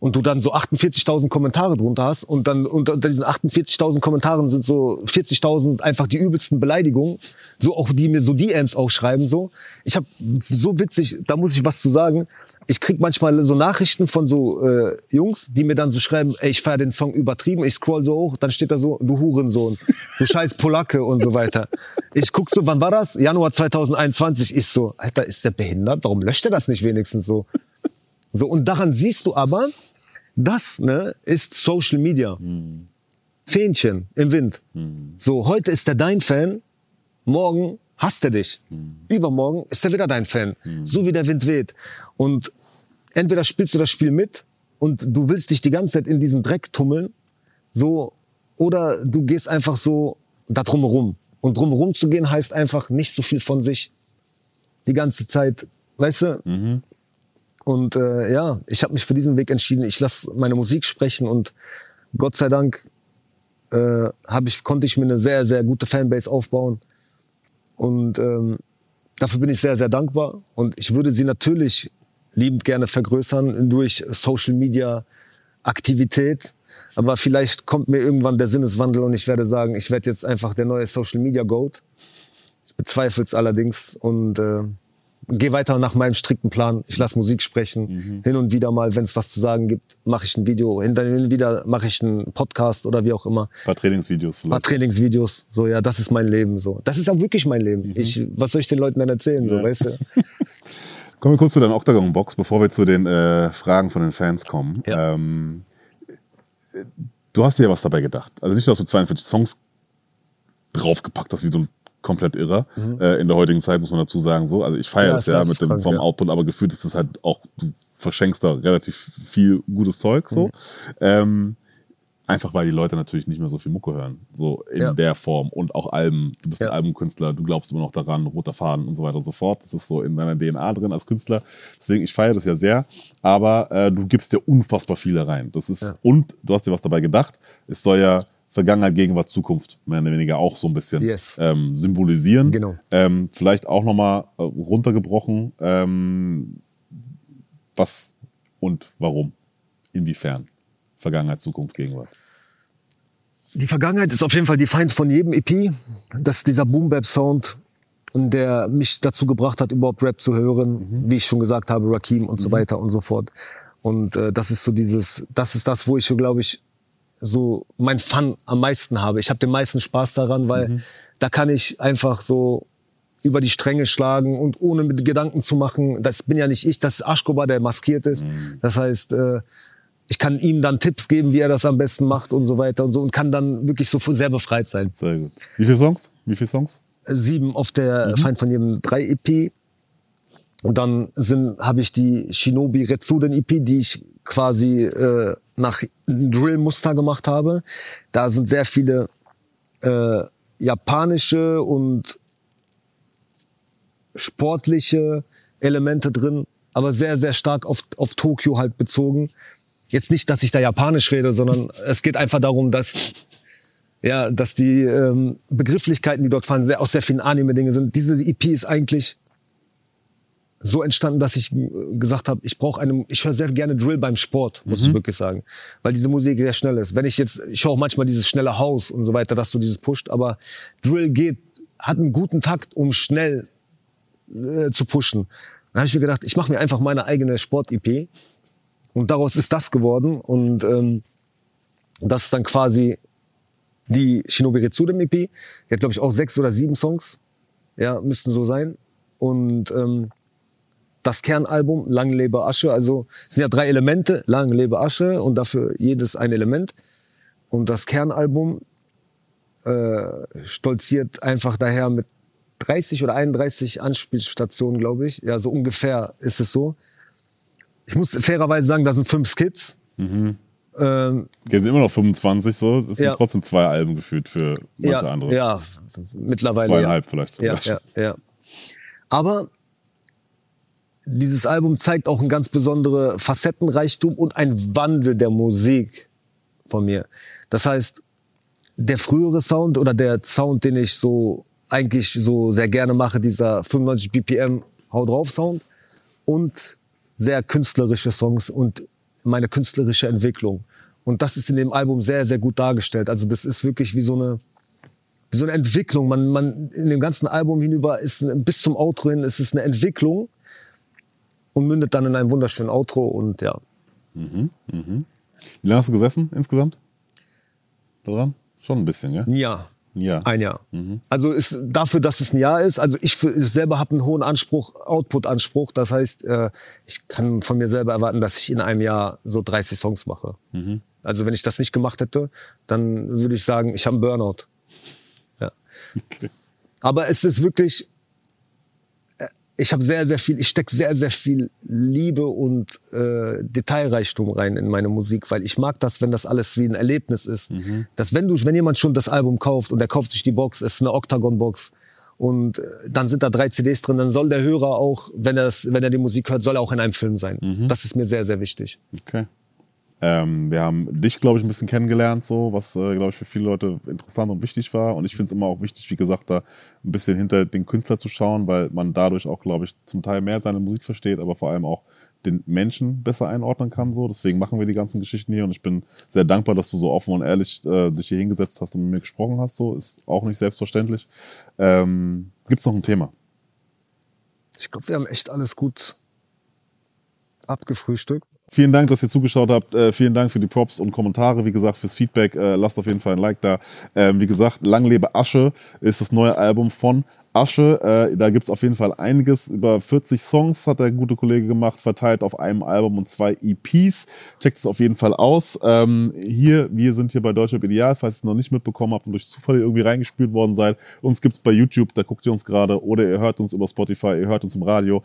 [0.00, 4.64] und du dann so 48.000 Kommentare drunter hast und dann unter, diesen 48.000 Kommentaren sind
[4.64, 7.18] so 40.000 einfach die übelsten Beleidigungen,
[7.60, 9.50] so auch die mir so DMs auch schreiben so.
[9.84, 10.06] Ich habe
[10.40, 12.26] so witzig, da muss ich was zu sagen.
[12.66, 16.50] Ich krieg manchmal so Nachrichten von so äh, Jungs, die mir dann so schreiben, ey,
[16.50, 19.76] ich feier den Song übertrieben, ich scroll so hoch, dann steht da so, du Hurensohn,
[20.18, 21.68] du scheiß Polacke und so weiter.
[22.14, 23.14] Ich guck so, wann war das?
[23.14, 24.56] Januar 2021.
[24.56, 26.04] Ich so, Alter, ist der behindert?
[26.04, 27.44] Warum löscht er das nicht wenigstens so?
[28.32, 29.66] So, und daran siehst du aber,
[30.36, 32.36] das ne, ist Social Media.
[32.38, 32.88] Mhm.
[33.46, 34.62] Fähnchen im Wind.
[34.74, 35.14] Mhm.
[35.16, 36.62] So, heute ist er dein Fan,
[37.24, 38.60] morgen hasst er dich.
[38.70, 38.96] Mhm.
[39.08, 40.56] Übermorgen ist er wieder dein Fan.
[40.64, 40.86] Mhm.
[40.86, 41.74] So wie der Wind weht.
[42.16, 42.52] Und
[43.12, 44.44] entweder spielst du das Spiel mit
[44.78, 47.12] und du willst dich die ganze Zeit in diesen Dreck tummeln,
[47.72, 48.12] so,
[48.56, 50.16] oder du gehst einfach so
[50.48, 51.16] da drumherum.
[51.40, 53.92] Und drumherum zu gehen heißt einfach nicht so viel von sich
[54.86, 55.66] die ganze Zeit,
[55.98, 56.42] weißt du?
[56.44, 56.82] Mhm.
[57.70, 59.84] Und äh, ja, ich habe mich für diesen Weg entschieden.
[59.84, 61.54] Ich lasse meine Musik sprechen und
[62.18, 62.84] Gott sei Dank
[63.72, 64.08] äh,
[64.44, 66.80] ich, konnte ich mir eine sehr, sehr gute Fanbase aufbauen.
[67.76, 68.58] Und ähm,
[69.20, 70.40] dafür bin ich sehr, sehr dankbar.
[70.56, 71.92] Und ich würde sie natürlich
[72.34, 75.04] liebend gerne vergrößern durch Social Media
[75.62, 76.52] Aktivität.
[76.96, 80.54] Aber vielleicht kommt mir irgendwann der Sinneswandel und ich werde sagen, ich werde jetzt einfach
[80.54, 81.84] der neue Social Media Goat.
[82.66, 84.64] Ich bezweifle es allerdings und äh,
[85.28, 86.82] gehe weiter nach meinem strikten Plan.
[86.86, 87.86] Ich lasse Musik sprechen.
[87.86, 88.22] Mhm.
[88.22, 90.82] Hin und wieder mal, wenn es was zu sagen gibt, mache ich ein Video.
[90.82, 93.42] Hin und wieder mache ich einen Podcast oder wie auch immer.
[93.42, 94.46] Ein paar Trainingsvideos vielleicht.
[94.46, 95.46] Ein paar Trainingsvideos.
[95.50, 96.58] So, ja, das ist mein Leben.
[96.58, 97.88] So, das ist auch wirklich mein Leben.
[97.88, 97.94] Mhm.
[97.96, 99.46] Ich, was soll ich den Leuten dann erzählen?
[99.46, 99.62] So, ja.
[99.62, 99.90] weißt du?
[101.20, 104.44] Kommen wir kurz zu deiner Octagon-Box, bevor wir zu den äh, Fragen von den Fans
[104.46, 104.82] kommen.
[104.86, 105.12] Ja.
[105.12, 105.64] Ähm,
[107.32, 108.32] du hast dir ja was dabei gedacht.
[108.40, 109.58] Also nicht, dass du 42 Songs
[110.72, 111.68] draufgepackt hast, wie so ein
[112.02, 112.66] komplett irre.
[112.76, 113.00] Mhm.
[113.00, 114.64] Äh, in der heutigen Zeit muss man dazu sagen, so.
[114.64, 116.00] Also ich feiere es ja, mit dem krank, vom ja.
[116.00, 120.46] Output, aber gefühlt ist es halt auch, du verschenkst da relativ viel gutes Zeug, so.
[120.46, 120.50] Mhm.
[121.00, 121.56] Ähm,
[122.30, 124.92] einfach weil die Leute natürlich nicht mehr so viel Mucke hören, so in ja.
[124.92, 126.32] der Form und auch Alben.
[126.42, 126.68] Du bist ja.
[126.68, 129.62] ein Albumkünstler, du glaubst immer noch daran, roter Faden und so weiter und so fort.
[129.62, 131.42] Das ist so in deiner DNA drin als Künstler.
[131.78, 132.86] Deswegen, ich feiere das ja sehr,
[133.20, 135.50] aber äh, du gibst dir unfassbar viel da rein.
[135.52, 135.94] Das ist, ja.
[136.02, 137.38] und du hast dir was dabei gedacht.
[137.66, 138.22] Es soll ja
[138.52, 141.36] Vergangenheit, Gegenwart, Zukunft mehr oder weniger auch so ein bisschen yes.
[141.40, 142.50] ähm, symbolisieren.
[142.50, 142.74] Genau.
[142.90, 146.56] Ähm, vielleicht auch nochmal äh, runtergebrochen, ähm,
[147.76, 148.12] was
[148.58, 149.32] und warum,
[149.92, 150.48] inwiefern
[150.96, 152.08] Vergangenheit, Zukunft, Gegenwart.
[153.54, 155.72] Die Vergangenheit ist auf jeden Fall die Feind von jedem EP.
[156.18, 157.56] Das ist dieser Boom-Bap-Sound,
[158.14, 161.04] der mich dazu gebracht hat, überhaupt Rap zu hören.
[161.04, 161.10] Mhm.
[161.10, 162.42] Wie ich schon gesagt habe, Rakim und mhm.
[162.42, 163.30] so weiter und so fort.
[163.80, 166.60] Und äh, das ist so dieses, das ist das, wo ich, glaube ich,
[167.20, 169.20] so mein Fun am meisten habe.
[169.20, 170.82] Ich habe den meisten Spaß daran, weil mhm.
[171.18, 172.66] da kann ich einfach so
[173.22, 176.78] über die Stränge schlagen und ohne mit Gedanken zu machen, das bin ja nicht ich,
[176.78, 178.24] das ist Aschkoba, der maskiert ist.
[178.24, 178.58] Mhm.
[178.62, 179.40] Das heißt, äh,
[180.08, 182.84] ich kann ihm dann Tipps geben, wie er das am besten macht und so weiter
[182.84, 184.90] und so und kann dann wirklich so sehr befreit sein.
[184.94, 185.32] Sehr gut.
[185.56, 186.10] Wie viele Songs?
[186.24, 186.80] Wie viele Songs?
[187.06, 188.16] Sieben auf der mhm.
[188.16, 189.52] Feind von jedem drei EP.
[190.62, 196.94] Und dann sind habe ich die Shinobi Retsuden EP, die ich quasi äh, nach Drill-Muster
[196.94, 197.62] gemacht habe.
[198.12, 199.08] Da sind sehr viele
[199.82, 200.22] äh,
[200.58, 202.18] japanische und
[204.14, 205.24] sportliche
[205.60, 209.30] Elemente drin, aber sehr, sehr stark auf, auf Tokio halt bezogen.
[209.88, 213.26] Jetzt nicht, dass ich da Japanisch rede, sondern es geht einfach darum, dass
[214.02, 217.94] ja, dass die ähm, Begrifflichkeiten, die dort fallen, sehr, aus sehr vielen Anime-Dinge sind.
[217.94, 219.18] Diese EP ist eigentlich
[220.62, 223.98] so entstanden, dass ich äh, gesagt habe, ich brauche eine, ich höre sehr gerne Drill
[223.98, 224.88] beim Sport, muss mhm.
[224.88, 225.42] ich wirklich sagen,
[225.82, 226.94] weil diese Musik sehr schnell ist.
[226.94, 229.58] Wenn ich jetzt, ich höre auch manchmal dieses schnelle Haus und so weiter, dass du
[229.58, 230.38] dieses pusht, aber
[230.82, 231.38] Drill geht,
[231.78, 233.44] hat einen guten Takt, um schnell
[234.34, 235.26] äh, zu pushen.
[235.72, 238.08] Dann habe ich mir gedacht, ich mache mir einfach meine eigene Sport-EP
[238.92, 241.02] und daraus ist das geworden und ähm,
[242.00, 242.98] das ist dann quasi
[243.86, 245.10] die Shinobi Retsudem EP.
[245.10, 245.28] Die
[245.70, 247.18] hat, glaube ich, auch sechs oder sieben Songs.
[247.76, 248.78] Ja, müssten so sein.
[249.18, 250.10] Und ähm,
[251.02, 255.36] das Kernalbum, Lang lebe Asche, also es sind ja drei Elemente, Lang lebe Asche und
[255.36, 256.74] dafür jedes ein Element.
[257.48, 258.60] Und das Kernalbum
[259.64, 260.04] äh,
[260.44, 262.06] stolziert einfach daher mit
[262.60, 265.18] 30 oder 31 Anspielstationen, glaube ich.
[265.18, 266.76] Ja, so ungefähr ist es so.
[267.86, 269.76] Ich muss fairerweise sagen, da sind fünf Skits.
[269.96, 270.36] Mhm.
[270.78, 272.80] Ähm, Jetzt sind immer noch 25 so.
[272.80, 273.14] Das sind Ja.
[273.14, 275.34] trotzdem zwei Alben gefühlt für manche ja, andere.
[275.34, 275.60] Ja,
[276.14, 276.68] mittlerweile.
[276.68, 277.10] Zweieinhalb ja.
[277.10, 278.14] vielleicht Ja, ja, ja.
[279.08, 279.48] Aber
[281.12, 286.08] dieses Album zeigt auch ein ganz besondere Facettenreichtum und ein Wandel der Musik
[286.66, 287.06] von mir.
[287.48, 288.02] Das heißt,
[288.76, 293.62] der frühere Sound oder der Sound, den ich so eigentlich so sehr gerne mache, dieser
[293.62, 295.64] 95 BPM Hau drauf Sound
[296.24, 296.76] und
[297.16, 298.82] sehr künstlerische Songs und
[299.22, 300.64] meine künstlerische Entwicklung.
[301.04, 303.10] Und das ist in dem Album sehr, sehr gut dargestellt.
[303.10, 304.38] Also das ist wirklich wie so eine,
[305.30, 306.08] wie so eine Entwicklung.
[306.08, 309.62] Man, man, in dem ganzen Album hinüber ist, bis zum Outro hin, ist es eine
[309.62, 310.28] Entwicklung
[311.60, 313.60] und mündet dann in einem wunderschönen Outro und ja.
[315.62, 316.78] Wie lange hast du gesessen insgesamt?
[318.04, 318.34] Daran?
[318.60, 319.22] Schon ein bisschen, ja?
[319.22, 319.70] Ein Jahr.
[319.94, 320.22] Ein Jahr.
[320.40, 320.60] Jahr.
[321.08, 322.78] Also ist dafür, dass es ein Jahr ist.
[322.78, 325.72] Also ich, für, ich selber habe einen hohen Anspruch, Output-Anspruch.
[325.72, 326.50] Das heißt, äh,
[326.86, 330.36] ich kann von mir selber erwarten, dass ich in einem Jahr so 30 Songs mache.
[331.02, 332.30] Also wenn ich das nicht gemacht hätte,
[332.66, 334.46] dann würde ich sagen, ich habe einen Burnout.
[335.40, 335.52] Ja.
[336.12, 336.30] Okay.
[336.82, 337.89] Aber es ist wirklich,
[339.60, 344.56] ich habe sehr, sehr viel, ich stecke sehr, sehr viel Liebe und äh, Detailreichtum rein
[344.56, 347.50] in meine Musik, weil ich mag das, wenn das alles wie ein Erlebnis ist.
[347.96, 350.62] Dass wenn du, wenn jemand schon das Album kauft und er kauft sich die Box,
[350.62, 351.72] es ist eine Octagon-Box
[352.16, 355.44] und äh, dann sind da drei CDs drin, dann soll der Hörer auch, wenn er,
[355.44, 357.38] das, wenn er die Musik hört, soll er auch in einem Film sein.
[357.68, 358.78] Das ist mir sehr, sehr wichtig.
[359.00, 359.26] Okay.
[360.02, 363.26] Ähm, wir haben dich, glaube ich, ein bisschen kennengelernt, so, was, äh, glaube ich, für
[363.26, 364.96] viele Leute interessant und wichtig war.
[364.96, 367.98] Und ich finde es immer auch wichtig, wie gesagt, da ein bisschen hinter den Künstler
[367.98, 371.36] zu schauen, weil man dadurch auch, glaube ich, zum Teil mehr seine Musik versteht, aber
[371.36, 371.82] vor allem auch
[372.24, 373.94] den Menschen besser einordnen kann.
[373.94, 374.08] So.
[374.08, 376.90] Deswegen machen wir die ganzen Geschichten hier und ich bin sehr dankbar, dass du so
[376.90, 379.56] offen und ehrlich äh, dich hier hingesetzt hast und mit mir gesprochen hast.
[379.56, 381.08] So ist auch nicht selbstverständlich.
[381.58, 383.12] Ähm, Gibt es noch ein Thema?
[384.58, 385.96] Ich glaube, wir haben echt alles gut
[387.46, 388.26] abgefrühstückt.
[388.52, 389.76] Vielen Dank, dass ihr zugeschaut habt.
[389.76, 391.44] Äh, vielen Dank für die Props und Kommentare.
[391.44, 392.34] Wie gesagt, fürs Feedback.
[392.34, 393.58] Äh, lasst auf jeden Fall ein Like da.
[393.94, 397.80] Ähm, wie gesagt, Lang lebe Asche ist das neue Album von Asche.
[398.12, 399.48] Äh, da gibt's auf jeden Fall einiges.
[399.48, 404.06] Über 40 Songs hat der gute Kollege gemacht, verteilt auf einem Album und zwei EPs.
[404.40, 405.58] Checkt es auf jeden Fall aus.
[405.62, 409.06] Ähm, hier, wir sind hier bei Deutschrap Ideal, falls ihr es noch nicht mitbekommen habt
[409.06, 410.76] und durch Zufall irgendwie reingespült worden seid.
[411.02, 412.82] Uns gibt's bei YouTube, da guckt ihr uns gerade.
[412.82, 415.02] Oder ihr hört uns über Spotify, ihr hört uns im Radio.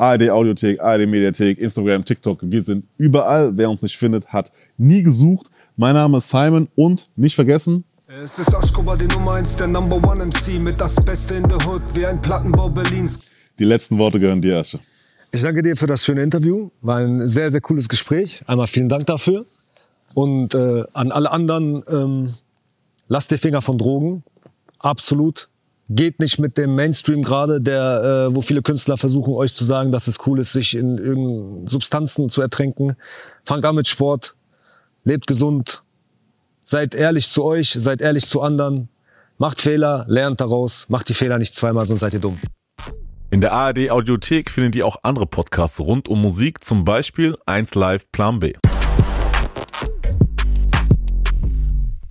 [0.00, 2.38] ARD Audiothek, ARD Mediathek, Instagram, TikTok.
[2.42, 3.56] Wir sind überall.
[3.56, 5.50] Wer uns nicht findet, hat nie gesucht.
[5.76, 9.96] Mein Name ist Simon und nicht vergessen, Es ist Aschkova, die Nummer 1, der Number
[9.96, 13.20] One MC mit das Beste in der Hood, wie ein Plattenbau Berlins.
[13.56, 14.80] die letzten Worte gehören dir, Asche.
[15.30, 16.70] Ich danke dir für das schöne Interview.
[16.80, 18.42] War ein sehr, sehr cooles Gespräch.
[18.48, 19.44] Einmal vielen Dank dafür.
[20.14, 22.34] Und äh, an alle anderen, ähm,
[23.06, 24.24] lasst die Finger von Drogen.
[24.80, 25.48] Absolut.
[25.88, 29.92] Geht nicht mit dem Mainstream gerade, der, äh, wo viele Künstler versuchen, euch zu sagen,
[29.92, 32.96] dass es cool ist, sich in irgendeinen Substanzen zu ertränken.
[33.44, 34.34] Fangt an mit Sport.
[35.04, 35.84] Lebt gesund.
[36.70, 38.90] Seid ehrlich zu euch, seid ehrlich zu anderen.
[39.38, 42.38] Macht Fehler, lernt daraus, macht die Fehler nicht zweimal, sonst seid ihr dumm.
[43.28, 48.04] In der ARD Audiothek findet ihr auch andere Podcasts rund um Musik, zum Beispiel 1Live
[48.12, 48.52] Plan B.